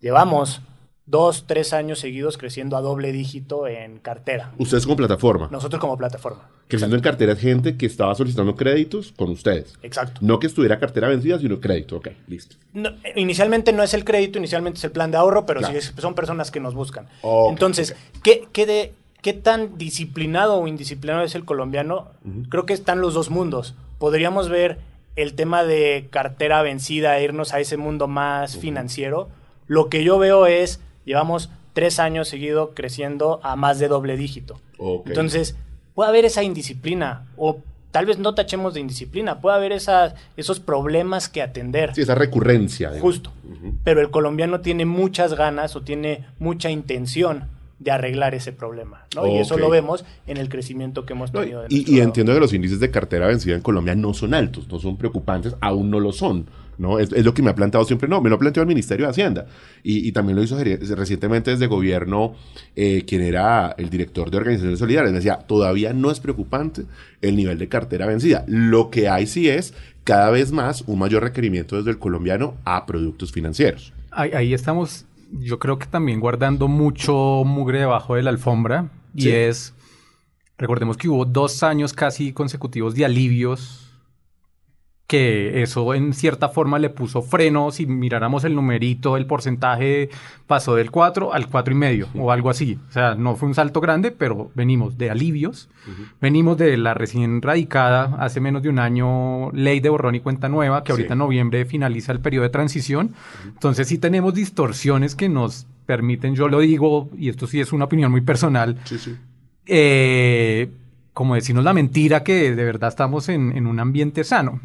llevamos 0.00 0.60
dos, 1.06 1.44
tres 1.46 1.72
años 1.72 1.98
seguidos 1.98 2.36
creciendo 2.38 2.76
a 2.76 2.80
doble 2.80 3.12
dígito 3.12 3.66
en 3.66 3.98
cartera. 3.98 4.52
Ustedes 4.58 4.84
como 4.84 4.96
plataforma. 4.96 5.48
Nosotros 5.50 5.80
como 5.80 5.96
plataforma. 5.96 6.48
Creciendo 6.68 6.96
en 6.96 7.02
cartera 7.02 7.32
es 7.32 7.38
gente 7.40 7.78
que 7.78 7.86
estaba 7.86 8.14
solicitando 8.14 8.54
créditos 8.54 9.12
con 9.16 9.30
ustedes. 9.30 9.74
Exacto. 9.82 10.20
No 10.22 10.38
que 10.38 10.46
estuviera 10.48 10.78
cartera 10.78 11.08
vencida, 11.08 11.38
sino 11.38 11.60
crédito. 11.60 11.96
Ok, 11.96 12.08
listo. 12.26 12.56
No, 12.74 12.90
inicialmente 13.16 13.72
no 13.72 13.82
es 13.82 13.94
el 13.94 14.04
crédito, 14.04 14.38
inicialmente 14.38 14.76
es 14.76 14.84
el 14.84 14.90
plan 14.92 15.10
de 15.10 15.16
ahorro, 15.16 15.46
pero 15.46 15.60
Claro. 15.60 15.72
sí 15.72 15.78
es- 15.78 15.94
son 15.98 16.14
personas 16.14 16.50
que 16.50 16.60
nos 16.60 16.74
buscan. 16.74 17.06
Entonces. 17.48 17.96
¿qué, 18.22 18.46
qué 18.52 18.66
de, 18.66 18.92
qué 19.22 19.32
tan 19.32 19.78
disciplinado 19.78 20.56
o 20.58 20.68
indisciplinado 20.68 21.24
es 21.24 21.34
el 21.34 21.46
colombiano, 21.46 22.08
creo 22.50 22.66
que 22.66 22.74
están 22.74 23.00
los 23.00 23.14
dos 23.14 23.30
mundos. 23.30 23.74
Podríamos 23.98 24.48
ver 24.48 24.78
el 25.16 25.34
tema 25.34 25.64
de 25.64 26.06
cartera 26.10 26.62
vencida, 26.62 27.20
irnos 27.20 27.52
a 27.52 27.60
ese 27.60 27.76
mundo 27.76 28.06
más 28.06 28.56
financiero. 28.56 29.28
Lo 29.66 29.88
que 29.88 30.04
yo 30.04 30.18
veo 30.18 30.46
es, 30.46 30.80
llevamos 31.04 31.50
tres 31.72 31.98
años 31.98 32.28
seguido 32.28 32.74
creciendo 32.74 33.40
a 33.42 33.56
más 33.56 33.78
de 33.78 33.88
doble 33.88 34.16
dígito. 34.16 34.60
Entonces, 35.06 35.56
puede 35.94 36.10
haber 36.10 36.24
esa 36.24 36.44
indisciplina 36.44 37.26
o 37.36 37.60
tal 37.90 38.06
vez 38.06 38.18
no 38.18 38.34
tachemos 38.34 38.74
de 38.74 38.80
indisciplina, 38.80 39.40
puede 39.40 39.56
haber 39.56 39.72
esas, 39.72 40.14
esos 40.36 40.60
problemas 40.60 41.28
que 41.28 41.42
atender. 41.42 41.94
Sí, 41.94 42.02
esa 42.02 42.14
recurrencia. 42.14 42.92
Justo. 43.00 43.32
Pero 43.82 44.00
el 44.00 44.10
colombiano 44.10 44.60
tiene 44.60 44.84
muchas 44.84 45.34
ganas 45.34 45.74
o 45.74 45.82
tiene 45.82 46.24
mucha 46.38 46.70
intención 46.70 47.48
de 47.78 47.90
arreglar 47.90 48.34
ese 48.34 48.52
problema. 48.52 49.06
¿no? 49.14 49.26
Y 49.26 49.38
eso 49.38 49.56
lo 49.56 49.70
vemos 49.70 50.04
en 50.26 50.36
el 50.36 50.48
crecimiento 50.48 51.06
que 51.06 51.12
hemos 51.12 51.32
tenido. 51.32 51.64
y, 51.68 52.00
entiendo 52.00 52.34
que 52.34 52.40
los 52.40 52.52
índices 52.52 52.80
de 52.80 52.90
cartera 52.90 53.26
vencida 53.26 53.54
en 53.54 53.62
Colombia 53.62 53.94
no 53.94 54.14
son 54.14 54.34
altos, 54.34 54.68
no 54.68 54.78
son 54.78 54.96
preocupantes, 54.96 55.54
aún 55.60 55.90
no 55.90 56.00
lo 56.00 56.12
son. 56.12 56.46
¿no? 56.78 56.98
Es, 56.98 57.10
lo 57.10 57.34
que 57.34 57.42
me 57.42 57.50
ha 57.50 57.54
planteado 57.54 57.84
siempre, 57.84 58.08
no, 58.08 58.20
me 58.20 58.30
lo 58.30 58.36
ha 58.36 58.38
planteado 58.38 58.62
el 58.62 58.68
Ministerio 58.68 59.06
de 59.06 59.10
Hacienda. 59.10 59.46
Y, 59.82 60.10
también 60.12 60.36
lo 60.36 60.42
hizo 60.42 60.56
recientemente 60.56 61.50
desde 61.50 61.66
gobierno, 61.66 62.34
eh, 62.76 63.04
quien 63.06 63.22
era 63.22 63.74
el 63.78 63.90
director 63.90 64.30
de 64.30 64.38
Organizaciones 64.38 64.78
Solidarias. 64.78 65.12
Me 65.12 65.18
decía, 65.18 65.38
todavía 65.38 65.92
no 65.92 66.10
es 66.10 66.20
preocupante 66.20 66.84
el 67.20 67.36
nivel 67.36 67.58
de 67.58 67.68
cartera 67.68 68.06
vencida. 68.06 68.44
Lo 68.46 68.90
que 68.90 69.08
hay 69.08 69.26
sí 69.26 69.48
es 69.48 69.74
cada 70.04 70.30
vez 70.30 70.52
más 70.52 70.82
un 70.86 70.98
mayor 70.98 71.22
requerimiento 71.22 71.76
desde 71.76 71.90
el 71.90 71.98
colombiano 71.98 72.54
a 72.64 72.86
productos 72.86 73.32
financieros. 73.32 73.92
ahí 74.10 74.54
estamos 74.54 75.04
yo 75.32 75.58
creo 75.58 75.78
que 75.78 75.86
también 75.86 76.20
guardando 76.20 76.68
mucho 76.68 77.42
mugre 77.44 77.80
debajo 77.80 78.14
de 78.14 78.22
la 78.22 78.30
alfombra. 78.30 78.90
Y 79.14 79.30
es, 79.30 79.74
recordemos 80.56 80.96
que 80.96 81.08
hubo 81.08 81.24
dos 81.24 81.62
años 81.62 81.92
casi 81.92 82.32
consecutivos 82.32 82.94
de 82.94 83.04
alivios 83.04 83.87
que 85.08 85.62
eso 85.62 85.94
en 85.94 86.12
cierta 86.12 86.50
forma 86.50 86.78
le 86.78 86.90
puso 86.90 87.22
freno. 87.22 87.70
Si 87.72 87.86
miráramos 87.86 88.44
el 88.44 88.54
numerito, 88.54 89.16
el 89.16 89.24
porcentaje 89.24 90.10
pasó 90.46 90.74
del 90.74 90.90
4 90.90 91.32
al 91.32 91.48
4,5 91.48 91.72
y 91.72 91.74
medio 91.74 92.08
o 92.14 92.30
algo 92.30 92.50
así. 92.50 92.78
O 92.90 92.92
sea, 92.92 93.14
no 93.14 93.34
fue 93.34 93.48
un 93.48 93.54
salto 93.54 93.80
grande, 93.80 94.10
pero 94.10 94.50
venimos 94.54 94.98
de 94.98 95.10
alivios. 95.10 95.70
Venimos 96.20 96.58
de 96.58 96.76
la 96.76 96.92
recién 96.92 97.40
radicada 97.40 98.16
hace 98.20 98.40
menos 98.40 98.62
de 98.62 98.68
un 98.68 98.78
año 98.78 99.50
ley 99.52 99.80
de 99.80 99.88
borrón 99.88 100.14
y 100.14 100.20
cuenta 100.20 100.50
nueva, 100.50 100.84
que 100.84 100.92
ahorita 100.92 101.14
en 101.14 101.20
noviembre 101.20 101.64
finaliza 101.64 102.12
el 102.12 102.20
periodo 102.20 102.42
de 102.42 102.50
transición. 102.50 103.14
Entonces 103.46 103.88
sí 103.88 103.96
tenemos 103.96 104.34
distorsiones 104.34 105.16
que 105.16 105.30
nos 105.30 105.66
permiten, 105.86 106.34
yo 106.34 106.48
lo 106.48 106.60
digo, 106.60 107.08
y 107.16 107.30
esto 107.30 107.46
sí 107.46 107.60
es 107.60 107.72
una 107.72 107.86
opinión 107.86 108.10
muy 108.10 108.20
personal, 108.20 108.76
eh, 109.64 110.68
como 111.18 111.34
decirnos 111.34 111.64
la 111.64 111.74
mentira 111.74 112.22
que 112.22 112.54
de 112.54 112.64
verdad 112.64 112.90
estamos 112.90 113.28
en 113.28 113.66
un 113.66 113.80
ambiente 113.80 114.22
sano. 114.22 114.60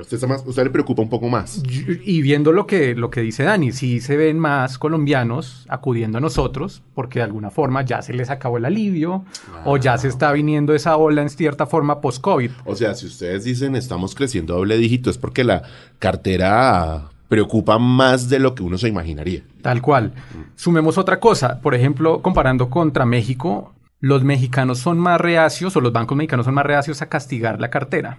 Usted, 0.00 0.22
más, 0.28 0.44
usted 0.46 0.62
le 0.62 0.70
preocupa 0.70 1.02
un 1.02 1.08
poco 1.08 1.28
más. 1.28 1.60
Y 2.04 2.22
viendo 2.22 2.52
lo 2.52 2.64
que, 2.64 2.94
lo 2.94 3.10
que 3.10 3.22
dice 3.22 3.42
Dani, 3.42 3.72
sí 3.72 4.00
se 4.00 4.16
ven 4.16 4.38
más 4.38 4.78
colombianos 4.78 5.66
acudiendo 5.68 6.18
a 6.18 6.20
nosotros 6.20 6.80
porque 6.94 7.18
de 7.18 7.24
alguna 7.24 7.50
forma 7.50 7.82
ya 7.82 8.02
se 8.02 8.12
les 8.12 8.30
acabó 8.30 8.58
el 8.58 8.66
alivio 8.66 9.24
o 9.64 9.78
ya 9.78 9.98
se 9.98 10.06
está 10.06 10.30
viniendo 10.30 10.76
esa 10.76 10.96
ola 10.96 11.22
en 11.22 11.28
cierta 11.28 11.66
forma 11.66 12.00
post-COVID. 12.00 12.52
O 12.66 12.76
sea, 12.76 12.94
si 12.94 13.06
ustedes 13.06 13.42
dicen 13.42 13.74
estamos 13.74 14.14
creciendo 14.14 14.54
doble 14.54 14.76
dígito 14.76 15.10
es 15.10 15.18
porque 15.18 15.42
la 15.42 15.62
cartera 15.98 17.08
preocupa 17.28 17.80
más 17.80 18.28
de 18.28 18.38
lo 18.38 18.54
que 18.54 18.62
uno 18.62 18.78
se 18.78 18.86
imaginaría. 18.86 19.42
Tal 19.60 19.82
cual. 19.82 20.12
Sumemos 20.54 20.98
otra 20.98 21.18
cosa, 21.18 21.60
por 21.60 21.74
ejemplo, 21.74 22.22
comparando 22.22 22.70
contra 22.70 23.06
México, 23.06 23.72
los 24.00 24.24
mexicanos 24.24 24.78
son 24.78 24.98
más 24.98 25.20
reacios 25.20 25.76
o 25.76 25.80
los 25.80 25.92
bancos 25.92 26.16
mexicanos 26.16 26.46
son 26.46 26.54
más 26.54 26.66
reacios 26.66 27.02
a 27.02 27.08
castigar 27.08 27.60
la 27.60 27.70
cartera. 27.70 28.18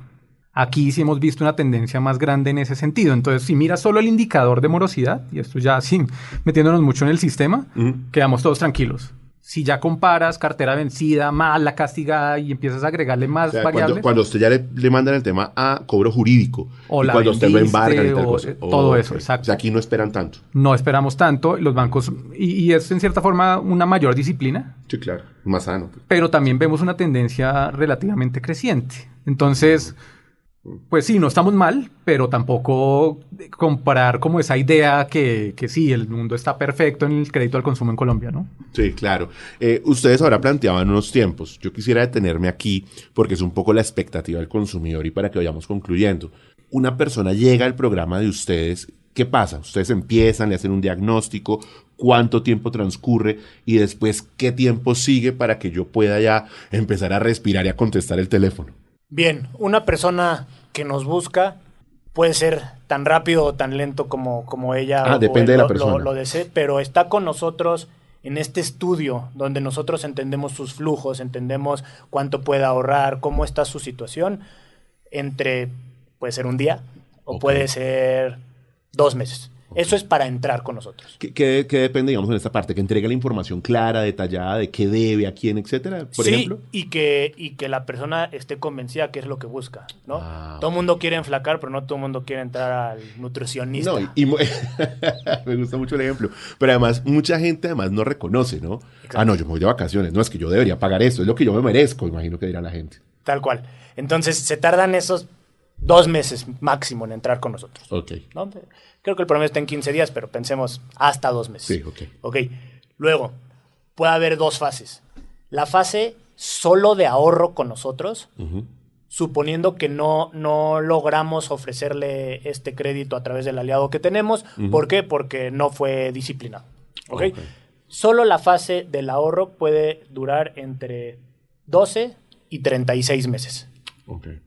Aquí 0.54 0.92
sí 0.92 1.02
hemos 1.02 1.20
visto 1.20 1.44
una 1.44 1.56
tendencia 1.56 2.00
más 2.00 2.20
grande 2.20 2.50
en 2.50 2.58
ese 2.58 2.76
sentido. 2.76 3.14
Entonces, 3.14 3.44
si 3.44 3.56
miras 3.56 3.82
solo 3.82 4.00
el 4.00 4.08
indicador 4.08 4.62
de 4.62 4.68
morosidad, 4.68 5.24
y 5.32 5.40
esto 5.40 5.60
ya 5.60 5.80
sí, 5.80 6.02
metiéndonos 6.44 6.82
mucho 6.82 7.06
en 7.06 7.12
el 7.12 7.20
sistema, 7.20 7.68
quedamos 8.12 8.44
todos 8.44 8.60
tranquilos. 8.60 9.14
Si 9.44 9.64
ya 9.64 9.80
comparas 9.80 10.38
cartera 10.38 10.76
vencida, 10.76 11.32
mala, 11.32 11.74
castigada 11.74 12.38
y 12.38 12.52
empiezas 12.52 12.84
a 12.84 12.88
agregarle 12.88 13.28
más 13.28 13.52
variables. 13.52 14.02
Cuando, 14.02 14.22
usted 14.22 14.40
ya 14.40 14.50
le, 14.50 14.90
mandan 14.90 15.16
el 15.16 15.24
tema 15.24 15.52
a 15.56 15.82
cobro 15.88 16.12
jurídico, 16.12 16.70
o 16.88 17.04
cuando 17.04 17.32
usted 17.32 17.50
lo 17.50 17.58
embarga 17.58 18.04
y 18.04 18.14
tal 18.14 18.26
cosa. 18.26 18.50
Eh, 18.52 18.58
todo 18.60 18.96
eso, 18.96 19.16
exacto. 19.16 19.42
O 19.42 19.46
sea, 19.46 19.56
aquí 19.56 19.72
no 19.72 19.80
esperan 19.80 20.12
tanto. 20.12 20.40
No 20.54 20.76
esperamos 20.76 21.18
tanto. 21.18 21.58
Los 21.58 21.74
bancos, 21.74 22.12
y, 22.38 22.72
es 22.72 22.92
en 22.92 23.00
cierta 23.00 23.22
forma 23.22 23.60
una 23.60 23.86
mayor 23.86 24.14
disciplina. 24.14 24.76
Sí, 24.88 25.00
claro, 25.00 25.24
más 25.44 25.64
sano. 25.64 25.90
Pero 26.08 26.30
también 26.30 26.60
vemos 26.60 26.82
una 26.82 26.96
tendencia 26.96 27.72
relativamente 27.72 28.42
creciente. 28.42 29.10
Entonces. 29.26 29.96
Pues 30.90 31.08
sí, 31.08 31.18
no 31.18 31.28
estamos 31.28 31.56
mal, 31.56 31.90
pero 32.06 32.30
tampoco 32.30 33.20
comparar 33.58 34.20
como 34.20 34.40
esa 34.40 34.58
idea 34.58 35.08
que, 35.10 35.54
que 35.56 35.68
sí, 35.68 35.92
el 35.92 36.08
mundo 36.08 36.36
está 36.36 36.60
perfecto 36.60 37.08
en 37.08 37.14
el 37.14 37.32
crédito 37.32 37.58
al 37.58 37.64
consumo 37.64 37.90
en 37.90 37.98
Colombia, 37.98 38.30
¿no? 38.30 38.48
Sí, 38.72 38.94
claro. 38.94 39.30
Eh, 39.60 39.82
ustedes 39.86 40.22
ahora 40.22 40.40
planteaban 40.40 40.88
unos 40.88 41.12
tiempos. 41.12 41.58
Yo 41.60 41.74
quisiera 41.74 42.02
detenerme 42.02 42.48
aquí 42.48 42.86
porque 43.16 43.34
es 43.34 43.42
un 43.42 43.52
poco 43.52 43.74
la 43.74 43.82
expectativa 43.82 44.38
del 44.38 44.50
consumidor 44.50 45.06
y 45.08 45.12
para 45.12 45.32
que 45.32 45.40
vayamos 45.40 45.66
concluyendo. 45.66 46.32
Una 46.70 46.96
persona 46.96 47.34
llega 47.34 47.66
al 47.66 47.74
programa 47.74 48.20
de 48.20 48.30
ustedes, 48.30 48.92
¿qué 49.16 49.26
pasa? 49.26 49.58
Ustedes 49.58 49.90
empiezan, 49.90 50.50
le 50.50 50.56
hacen 50.56 50.72
un 50.72 50.82
diagnóstico, 50.82 51.60
cuánto 51.96 52.44
tiempo 52.44 52.70
transcurre 52.70 53.40
y 53.66 53.78
después 53.78 54.22
qué 54.38 54.52
tiempo 54.52 54.94
sigue 54.94 55.32
para 55.32 55.58
que 55.58 55.72
yo 55.72 55.88
pueda 55.88 56.20
ya 56.20 56.46
empezar 56.72 57.14
a 57.14 57.20
respirar 57.20 57.66
y 57.66 57.70
a 57.70 57.76
contestar 57.76 58.20
el 58.20 58.30
teléfono. 58.30 58.74
Bien, 59.12 59.50
una 59.60 59.84
persona 59.84 60.48
que 60.72 60.86
nos 60.86 61.04
busca 61.04 61.58
puede 62.14 62.34
ser 62.34 62.62
tan 62.88 63.04
rápido 63.04 63.44
o 63.44 63.54
tan 63.54 63.76
lento 63.76 64.08
como, 64.08 64.46
como 64.46 64.74
ella 64.74 65.04
ah, 65.06 65.20
depende 65.20 65.52
de 65.52 65.58
la 65.58 65.68
persona. 65.68 66.02
Lo, 66.02 66.14
desee, 66.14 66.50
pero 66.52 66.80
está 66.80 67.10
con 67.10 67.26
nosotros 67.26 67.90
en 68.24 68.38
este 68.38 68.62
estudio 68.62 69.28
donde 69.36 69.60
nosotros 69.60 70.06
entendemos 70.06 70.54
sus 70.54 70.74
flujos, 70.76 71.20
entendemos 71.20 71.84
cuánto 72.10 72.42
puede 72.42 72.64
ahorrar, 72.64 73.20
cómo 73.20 73.44
está 73.44 73.66
su 73.66 73.80
situación, 73.80 74.40
entre, 75.12 75.68
puede 76.18 76.32
ser 76.32 76.46
un 76.46 76.56
día 76.56 76.80
o 77.26 77.38
puede 77.38 77.68
ser 77.68 78.38
dos 78.94 79.16
meses. 79.16 79.52
Eso 79.76 79.96
es 79.96 80.04
para 80.04 80.28
entrar 80.28 80.64
con 80.64 80.76
nosotros. 80.76 81.18
¿Qué, 81.20 81.66
depende, 81.70 82.12
digamos, 82.12 82.30
en 82.30 82.36
esta 82.36 82.52
parte? 82.52 82.76
Que 82.76 82.82
entregue 82.82 83.08
la 83.08 83.14
información 83.14 83.62
clara, 83.62 84.02
detallada 84.02 84.58
de 84.58 84.70
qué 84.70 84.88
debe, 84.88 85.28
a 85.28 85.34
quién, 85.34 85.58
etcétera, 85.58 86.08
por 86.16 86.26
sí, 86.26 86.34
ejemplo. 86.34 86.60
y 86.72 86.90
que, 86.90 87.34
y 87.38 87.52
que 87.52 87.70
la 87.70 87.86
persona 87.86 88.26
esté 88.26 88.58
convencida 88.58 89.12
que 89.12 89.20
es 89.20 89.26
lo 89.26 89.40
que 89.40 89.48
busca, 89.48 89.88
¿no? 90.06 90.20
Ah, 90.22 90.58
todo 90.60 90.72
el 90.72 90.76
mundo 90.76 91.00
quiere 91.00 91.16
enflacar, 91.16 91.60
pero 91.60 91.72
no 91.72 91.84
todo 91.84 91.96
el 91.96 92.02
mundo 92.02 92.24
quiere 92.26 92.42
entrar 92.42 92.72
al 92.72 93.00
nutricionista. 93.18 93.92
No, 93.92 94.12
y, 94.16 94.26
me 95.46 95.56
gusta 95.56 95.78
mucho 95.78 95.96
el 95.96 96.02
ejemplo. 96.02 96.30
Pero 96.58 96.72
además, 96.72 97.04
mucha 97.06 97.40
gente 97.40 97.68
además 97.68 97.92
no 97.92 98.04
reconoce, 98.04 98.60
¿no? 98.60 98.80
Ah, 99.14 99.26
no, 99.26 99.36
yo 99.36 99.46
me 99.46 99.52
voy 99.52 99.60
de 99.60 99.66
vacaciones. 99.66 100.14
No, 100.14 100.22
es 100.22 100.30
que 100.30 100.38
yo 100.38 100.50
debería 100.50 100.80
pagar 100.80 101.02
esto. 101.02 101.22
Es 101.22 101.28
lo 101.28 101.36
que 101.36 101.46
yo 101.46 101.54
me 101.54 101.62
merezco, 101.62 102.08
imagino 102.08 102.40
que 102.40 102.48
dirá 102.48 102.62
la 102.62 102.72
gente. 102.72 102.98
Tal 103.24 103.42
cual. 103.42 103.64
Entonces, 103.96 104.38
se 104.38 104.58
tardan 104.58 104.96
esos 104.96 105.28
dos 105.82 106.08
meses 106.08 106.46
máximo 106.62 107.06
en 107.06 107.12
entrar 107.12 107.40
con 107.40 107.52
nosotros. 107.52 107.92
Ok. 107.92 108.12
¿no? 108.36 108.50
Creo 109.02 109.16
que 109.16 109.24
el 109.24 109.28
promedio 109.28 109.48
está 109.48 109.60
en 109.60 109.66
15 109.66 109.92
días, 109.92 110.12
pero 110.12 110.30
pensemos 110.30 110.82
hasta 110.96 111.32
dos 111.32 111.50
meses. 111.50 111.68
Sí, 111.68 111.84
ok. 111.84 112.02
Ok. 112.22 112.38
Luego, 112.98 113.32
puede 113.96 114.14
haber 114.14 114.38
dos 114.38 114.60
fases. 114.60 115.02
La 115.50 115.66
fase 115.66 116.16
solo 116.36 116.96
de 116.96 117.08
ahorro 117.08 117.54
con 117.54 117.68
nosotros, 117.68 118.30
suponiendo 119.08 119.76
que 119.76 119.90
no, 119.90 120.30
no 120.34 120.82
logramos 120.82 121.52
ofrecerle 121.52 122.48
este 122.48 122.74
crédito 122.74 123.16
a 123.16 123.24
través 123.24 123.46
del 123.46 123.60
aliado 123.60 123.90
que 123.90 124.00
tenemos. 124.00 124.46
¿Por 124.72 124.88
qué? 124.88 125.04
Porque 125.04 125.52
no 125.52 125.70
fue 125.70 126.12
disciplinado. 126.12 126.64
¿Ok? 127.10 127.24
Solo 127.88 128.24
la 128.24 128.40
fase 128.40 128.88
del 128.90 129.10
ahorro 129.10 129.50
puede 129.50 130.04
durar 130.10 130.54
entre 130.56 131.20
12 131.66 132.16
y 132.50 132.60
36 132.60 133.28
meses. 133.28 133.68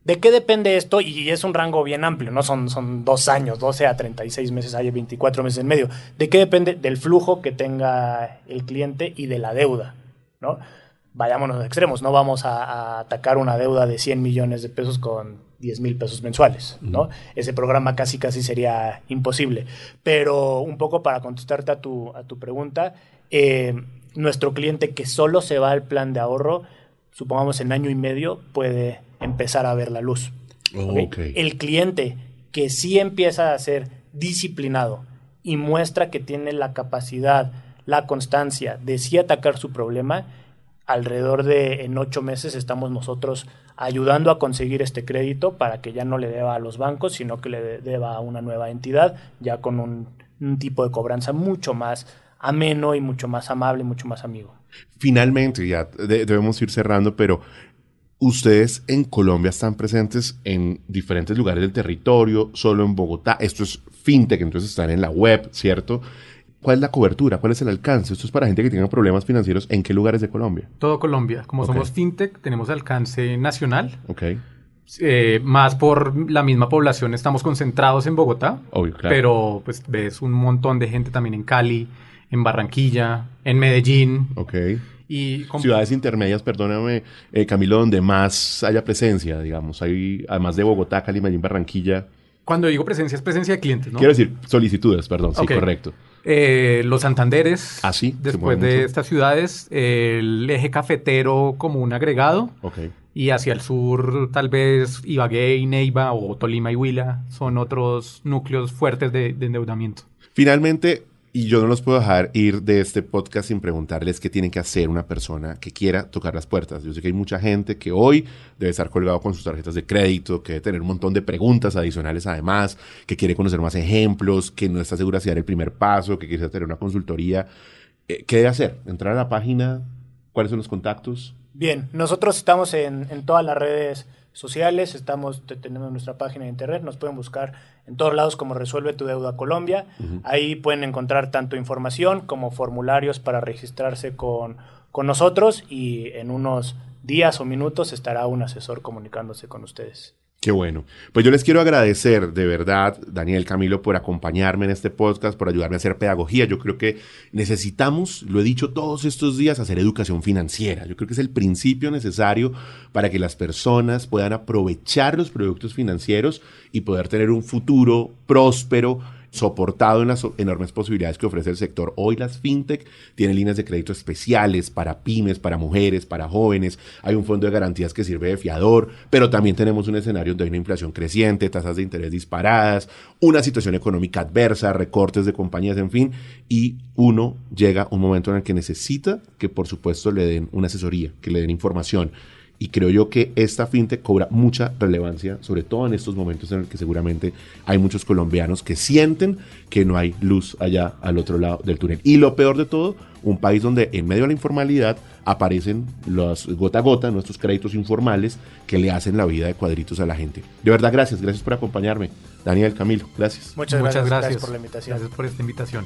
¿De 0.03 0.19
qué 0.19 0.31
depende 0.31 0.77
esto? 0.77 1.01
Y 1.01 1.29
es 1.29 1.43
un 1.43 1.53
rango 1.53 1.83
bien 1.83 2.03
amplio, 2.03 2.31
¿no? 2.31 2.43
Son, 2.43 2.69
son 2.69 3.05
dos 3.05 3.27
años, 3.27 3.59
12 3.59 3.87
a 3.87 3.95
36 3.95 4.51
meses, 4.51 4.75
hay 4.75 4.91
24 4.91 5.43
meses 5.43 5.59
en 5.59 5.67
medio. 5.67 5.89
¿De 6.17 6.29
qué 6.29 6.37
depende? 6.37 6.75
Del 6.75 6.97
flujo 6.97 7.41
que 7.41 7.51
tenga 7.51 8.39
el 8.47 8.65
cliente 8.65 9.13
y 9.15 9.27
de 9.27 9.39
la 9.39 9.53
deuda, 9.53 9.95
¿no? 10.41 10.59
Vayámonos 11.13 11.61
a 11.61 11.65
extremos, 11.65 12.01
no 12.01 12.11
vamos 12.11 12.43
a, 12.45 12.99
atacar 12.99 13.37
una 13.37 13.57
deuda 13.57 13.85
de 13.85 13.97
100 13.97 14.21
millones 14.21 14.61
de 14.61 14.69
pesos 14.69 14.99
con 14.99 15.37
10 15.59 15.79
mil 15.79 15.95
pesos 15.95 16.21
mensuales, 16.21 16.77
¿no? 16.81 17.09
Ese 17.35 17.53
programa 17.53 17.95
casi 17.95 18.17
casi 18.17 18.43
sería 18.43 19.01
imposible. 19.07 19.65
Pero 20.03 20.59
un 20.59 20.77
poco 20.77 21.01
para 21.01 21.21
contestarte 21.21 21.71
a 21.71 21.79
tu, 21.79 22.13
a 22.15 22.23
tu 22.23 22.37
pregunta, 22.37 22.95
eh, 23.31 23.73
nuestro 24.15 24.53
cliente 24.53 24.93
que 24.93 25.05
solo 25.05 25.41
se 25.41 25.59
va 25.59 25.71
al 25.71 25.83
plan 25.83 26.13
de 26.13 26.19
ahorro, 26.19 26.63
supongamos 27.15 27.61
en 27.61 27.71
año 27.71 27.89
y 27.89 27.95
medio, 27.95 28.41
puede 28.51 28.99
empezar 29.21 29.65
a 29.65 29.73
ver 29.73 29.89
la 29.89 30.01
luz. 30.01 30.31
El 30.73 31.57
cliente 31.57 32.17
que 32.51 32.69
sí 32.69 32.99
empieza 32.99 33.53
a 33.53 33.59
ser 33.59 33.87
disciplinado 34.11 35.03
y 35.41 35.55
muestra 35.55 36.09
que 36.09 36.19
tiene 36.19 36.51
la 36.51 36.73
capacidad, 36.73 37.53
la 37.85 38.05
constancia 38.05 38.77
de 38.77 38.97
sí 38.97 39.17
atacar 39.17 39.57
su 39.57 39.71
problema, 39.71 40.25
alrededor 40.85 41.43
de 41.43 41.85
en 41.85 41.97
ocho 41.97 42.21
meses 42.21 42.53
estamos 42.53 42.91
nosotros 42.91 43.47
ayudando 43.77 44.29
a 44.29 44.37
conseguir 44.37 44.81
este 44.81 45.05
crédito 45.05 45.53
para 45.53 45.81
que 45.81 45.93
ya 45.93 46.03
no 46.03 46.17
le 46.17 46.27
deba 46.27 46.55
a 46.55 46.59
los 46.59 46.77
bancos, 46.77 47.13
sino 47.13 47.37
que 47.39 47.49
le 47.49 47.79
deba 47.79 48.15
a 48.15 48.19
una 48.19 48.41
nueva 48.41 48.69
entidad, 48.69 49.15
ya 49.39 49.61
con 49.61 49.79
un, 49.79 50.07
tipo 50.59 50.83
de 50.83 50.91
cobranza 50.91 51.31
mucho 51.31 51.73
más 51.73 52.07
ameno 52.39 52.93
y 52.93 52.99
mucho 52.99 53.29
más 53.29 53.49
amable, 53.49 53.85
mucho 53.85 54.05
más 54.05 54.25
amigo. 54.25 54.53
Finalmente, 54.97 55.67
ya 55.67 55.85
debemos 55.85 56.61
ir 56.61 56.71
cerrando, 56.71 57.15
pero 57.15 57.41
ustedes 58.19 58.83
en 58.87 59.03
Colombia 59.03 59.49
están 59.49 59.75
presentes 59.75 60.39
en 60.43 60.81
diferentes 60.87 61.37
lugares 61.37 61.61
del 61.61 61.73
territorio, 61.73 62.51
solo 62.53 62.85
en 62.85 62.95
Bogotá. 62.95 63.37
Esto 63.39 63.63
es 63.63 63.81
fintech, 64.03 64.41
entonces 64.41 64.69
están 64.69 64.89
en 64.89 65.01
la 65.01 65.09
web, 65.09 65.49
¿cierto? 65.51 66.01
¿Cuál 66.61 66.77
es 66.77 66.81
la 66.81 66.89
cobertura? 66.89 67.37
¿Cuál 67.37 67.51
es 67.51 67.61
el 67.61 67.69
alcance? 67.69 68.13
Esto 68.13 68.25
es 68.25 68.31
para 68.31 68.47
gente 68.47 68.63
que 68.63 68.71
tenga 68.71 68.87
problemas 68.87 69.23
financieros. 69.23 69.67
¿En 69.69 69.83
qué 69.83 69.93
lugares 69.93 70.21
de 70.21 70.29
Colombia? 70.29 70.67
Todo 70.79 70.99
Colombia. 70.99 71.43
Como 71.45 71.63
somos 71.65 71.91
fintech, 71.91 72.39
tenemos 72.39 72.69
alcance 72.69 73.37
nacional. 73.37 73.99
Ok. 74.07 74.23
Eh, 74.99 75.39
más 75.43 75.75
por 75.75 76.29
la 76.29 76.43
misma 76.43 76.69
población 76.69 77.13
estamos 77.13 77.43
concentrados 77.43 78.07
en 78.07 78.15
Bogotá. 78.15 78.61
Obvio, 78.71 78.93
claro. 78.93 79.15
Pero 79.15 79.61
pues 79.63 79.83
ves 79.87 80.21
un 80.23 80.31
montón 80.31 80.79
de 80.79 80.87
gente 80.87 81.11
también 81.11 81.35
en 81.35 81.43
Cali, 81.43 81.87
en 82.31 82.43
Barranquilla, 82.43 83.25
en 83.43 83.59
Medellín. 83.59 84.27
Ok. 84.35 84.53
Y 85.07 85.45
Ciudades 85.59 85.91
intermedias, 85.91 86.41
perdóname, 86.41 87.03
eh, 87.31 87.45
Camilo, 87.45 87.77
donde 87.77 88.01
más 88.01 88.63
haya 88.63 88.83
presencia, 88.83 89.39
digamos. 89.39 89.81
Hay, 89.81 90.25
además 90.27 90.55
de 90.55 90.63
Bogotá, 90.63 91.03
Cali, 91.03 91.21
Medellín, 91.21 91.41
Barranquilla. 91.41 92.07
Cuando 92.43 92.67
digo 92.67 92.85
presencia, 92.85 93.15
es 93.15 93.21
presencia 93.21 93.55
de 93.55 93.59
clientes, 93.59 93.91
¿no? 93.91 93.99
Quiero 93.99 94.11
decir 94.11 94.33
solicitudes, 94.47 95.07
perdón, 95.07 95.33
sí, 95.35 95.45
correcto. 95.45 95.93
Eh, 96.23 96.81
los 96.85 97.01
Santanderes. 97.01 97.79
Ah, 97.83 97.93
sí. 97.93 98.15
Después 98.19 98.59
de 98.59 98.83
estas 98.83 99.07
ciudades, 99.07 99.67
el 99.69 100.49
eje 100.49 100.71
cafetero 100.71 101.55
como 101.57 101.79
un 101.79 101.93
agregado. 101.93 102.49
Ok. 102.61 102.79
Y 103.13 103.29
hacia 103.29 103.53
el 103.53 103.61
sur, 103.61 104.29
tal 104.33 104.49
vez 104.49 105.01
Ibagué 105.05 105.55
y 105.55 105.65
Neiva 105.67 106.13
o 106.13 106.35
Tolima 106.35 106.71
y 106.71 106.75
Huila 106.75 107.23
son 107.29 107.57
otros 107.57 108.21
núcleos 108.23 108.73
fuertes 108.73 109.11
de 109.11 109.35
endeudamiento. 109.39 110.03
Finalmente, 110.33 111.03
y 111.35 111.47
yo 111.47 111.59
no 111.59 111.67
los 111.67 111.81
puedo 111.81 111.99
dejar 111.99 112.31
ir 112.33 112.61
de 112.61 112.79
este 112.79 113.01
podcast 113.01 113.49
sin 113.49 113.59
preguntarles 113.59 114.21
qué 114.21 114.29
tiene 114.29 114.49
que 114.49 114.57
hacer 114.57 114.87
una 114.87 115.05
persona 115.05 115.59
que 115.59 115.69
quiera 115.69 116.09
tocar 116.09 116.33
las 116.33 116.47
puertas. 116.47 116.81
Yo 116.81 116.93
sé 116.93 117.01
que 117.01 117.07
hay 117.07 117.13
mucha 117.13 117.37
gente 117.39 117.77
que 117.77 117.91
hoy 117.91 118.23
debe 118.57 118.69
estar 118.69 118.89
colgado 118.89 119.19
con 119.19 119.33
sus 119.33 119.43
tarjetas 119.43 119.75
de 119.75 119.85
crédito, 119.85 120.41
que 120.41 120.53
debe 120.53 120.63
tener 120.63 120.79
un 120.79 120.87
montón 120.87 121.13
de 121.13 121.21
preguntas 121.21 121.75
adicionales 121.75 122.25
además, 122.25 122.77
que 123.05 123.17
quiere 123.17 123.35
conocer 123.35 123.59
más 123.59 123.75
ejemplos, 123.75 124.49
que 124.49 124.69
no 124.69 124.79
está 124.79 124.95
segura 124.95 125.19
si 125.19 125.27
dar 125.27 125.37
el 125.37 125.43
primer 125.43 125.73
paso, 125.73 126.17
que 126.17 126.29
quiere 126.29 126.47
tener 126.47 126.63
una 126.63 126.77
consultoría. 126.77 127.47
Eh, 128.07 128.23
¿Qué 128.25 128.37
debe 128.37 128.47
hacer? 128.47 128.79
¿Entrar 128.85 129.11
a 129.11 129.17
la 129.17 129.27
página? 129.27 129.81
¿Cuáles 130.31 130.51
son 130.51 130.59
los 130.59 130.69
contactos? 130.69 131.35
Bien, 131.57 131.87
nosotros 131.93 132.35
estamos 132.35 132.73
en, 132.73 133.07
en 133.09 133.25
todas 133.25 133.45
las 133.45 133.55
redes 133.55 134.05
sociales, 134.33 134.93
estamos, 134.93 135.43
tenemos 135.61 135.89
nuestra 135.89 136.17
página 136.17 136.43
de 136.43 136.49
internet, 136.49 136.83
nos 136.83 136.97
pueden 136.97 137.15
buscar 137.15 137.53
en 137.87 137.95
todos 137.95 138.13
lados 138.13 138.35
como 138.35 138.53
Resuelve 138.53 138.91
tu 138.91 139.05
Deuda 139.05 139.37
Colombia. 139.37 139.85
Ahí 140.25 140.55
pueden 140.55 140.83
encontrar 140.83 141.31
tanto 141.31 141.55
información 141.55 142.19
como 142.19 142.51
formularios 142.51 143.19
para 143.19 143.39
registrarse 143.39 144.17
con, 144.17 144.57
con 144.91 145.07
nosotros 145.07 145.63
y 145.69 146.11
en 146.11 146.29
unos 146.29 146.75
días 147.03 147.39
o 147.39 147.45
minutos 147.45 147.93
estará 147.93 148.27
un 148.27 148.43
asesor 148.43 148.81
comunicándose 148.81 149.47
con 149.47 149.63
ustedes. 149.63 150.15
Qué 150.45 150.51
bueno. 150.51 150.85
Pues 151.11 151.25
yo 151.25 151.31
les 151.31 151.43
quiero 151.43 151.59
agradecer 151.59 152.31
de 152.33 152.45
verdad, 152.45 152.99
Daniel 153.07 153.45
Camilo, 153.45 153.81
por 153.81 153.95
acompañarme 153.95 154.65
en 154.65 154.71
este 154.71 154.91
podcast, 154.91 155.35
por 155.35 155.49
ayudarme 155.49 155.75
a 155.75 155.77
hacer 155.77 155.97
pedagogía. 155.97 156.45
Yo 156.45 156.59
creo 156.59 156.77
que 156.77 156.99
necesitamos, 157.31 158.21
lo 158.29 158.41
he 158.41 158.43
dicho 158.43 158.69
todos 158.69 159.05
estos 159.05 159.39
días, 159.39 159.59
hacer 159.59 159.79
educación 159.79 160.21
financiera. 160.21 160.85
Yo 160.85 160.95
creo 160.95 161.07
que 161.07 161.15
es 161.15 161.19
el 161.19 161.31
principio 161.31 161.89
necesario 161.89 162.53
para 162.91 163.09
que 163.09 163.17
las 163.17 163.35
personas 163.35 164.05
puedan 164.05 164.33
aprovechar 164.33 165.17
los 165.17 165.31
productos 165.31 165.73
financieros 165.73 166.43
y 166.71 166.81
poder 166.81 167.07
tener 167.07 167.31
un 167.31 167.41
futuro 167.41 168.13
próspero 168.27 168.99
soportado 169.35 170.01
en 170.01 170.07
las 170.07 170.25
enormes 170.37 170.71
posibilidades 170.71 171.17
que 171.17 171.25
ofrece 171.25 171.49
el 171.49 171.57
sector. 171.57 171.93
Hoy 171.95 172.15
las 172.15 172.39
fintech 172.39 172.85
tienen 173.15 173.35
líneas 173.35 173.57
de 173.57 173.65
crédito 173.65 173.91
especiales 173.91 174.69
para 174.69 175.03
pymes, 175.03 175.39
para 175.39 175.57
mujeres, 175.57 176.05
para 176.05 176.27
jóvenes. 176.27 176.79
Hay 177.03 177.15
un 177.15 177.25
fondo 177.25 177.45
de 177.45 177.53
garantías 177.53 177.93
que 177.93 178.03
sirve 178.03 178.29
de 178.29 178.37
fiador, 178.37 178.89
pero 179.09 179.29
también 179.29 179.55
tenemos 179.55 179.87
un 179.87 179.97
escenario 179.97 180.33
donde 180.33 180.45
hay 180.45 180.49
una 180.49 180.57
inflación 180.57 180.91
creciente, 180.91 181.49
tasas 181.49 181.75
de 181.75 181.83
interés 181.83 182.11
disparadas, 182.11 182.89
una 183.19 183.43
situación 183.43 183.75
económica 183.75 184.21
adversa, 184.21 184.73
recortes 184.73 185.25
de 185.25 185.33
compañías, 185.33 185.77
en 185.77 185.91
fin, 185.91 186.11
y 186.49 186.77
uno 186.95 187.37
llega 187.55 187.83
a 187.83 187.87
un 187.91 187.99
momento 187.99 188.31
en 188.31 188.37
el 188.37 188.43
que 188.43 188.53
necesita 188.53 189.21
que 189.37 189.49
por 189.49 189.67
supuesto 189.67 190.11
le 190.11 190.25
den 190.25 190.49
una 190.51 190.67
asesoría, 190.67 191.11
que 191.21 191.31
le 191.31 191.41
den 191.41 191.49
información 191.49 192.11
y 192.57 192.69
creo 192.69 192.89
yo 192.89 193.09
que 193.09 193.31
esta 193.35 193.67
fintech 193.67 194.01
cobra 194.01 194.27
mucha 194.29 194.73
relevancia, 194.79 195.37
sobre 195.41 195.63
todo 195.63 195.87
en 195.87 195.93
estos 195.93 196.15
momentos 196.15 196.51
en 196.51 196.61
el 196.61 196.65
que 196.67 196.77
seguramente 196.77 197.33
hay 197.65 197.77
muchos 197.77 198.05
colombianos 198.05 198.63
que 198.63 198.75
sienten 198.75 199.37
que 199.69 199.83
no 199.83 199.97
hay 199.97 200.15
luz 200.21 200.55
allá 200.59 200.93
al 201.01 201.17
otro 201.17 201.37
lado 201.37 201.61
del 201.63 201.77
túnel. 201.79 201.99
Y 202.03 202.17
lo 202.17 202.35
peor 202.35 202.57
de 202.57 202.65
todo, 202.65 202.95
un 203.23 203.39
país 203.39 203.61
donde 203.61 203.89
en 203.91 204.07
medio 204.07 204.23
de 204.23 204.27
la 204.27 204.33
informalidad 204.33 204.97
aparecen 205.25 205.85
los 206.05 206.47
gota 206.47 206.79
a 206.79 206.81
gota, 206.81 207.11
nuestros 207.11 207.37
créditos 207.37 207.73
informales 207.73 208.37
que 208.67 208.77
le 208.77 208.91
hacen 208.91 209.17
la 209.17 209.25
vida 209.25 209.47
de 209.47 209.55
cuadritos 209.55 209.99
a 209.99 210.05
la 210.05 210.15
gente. 210.15 210.43
De 210.63 210.71
verdad, 210.71 210.93
gracias, 210.93 211.21
gracias 211.21 211.43
por 211.43 211.53
acompañarme. 211.53 212.09
Daniel 212.45 212.73
Camilo, 212.73 213.09
gracias. 213.17 213.53
Muchas, 213.57 213.81
gracias, 213.81 214.05
gracias 214.05 214.37
por 214.37 214.51
la 214.51 214.57
invitación. 214.57 214.97
Gracias 214.97 215.15
por 215.15 215.25
esta 215.25 215.41
invitación. 215.41 215.85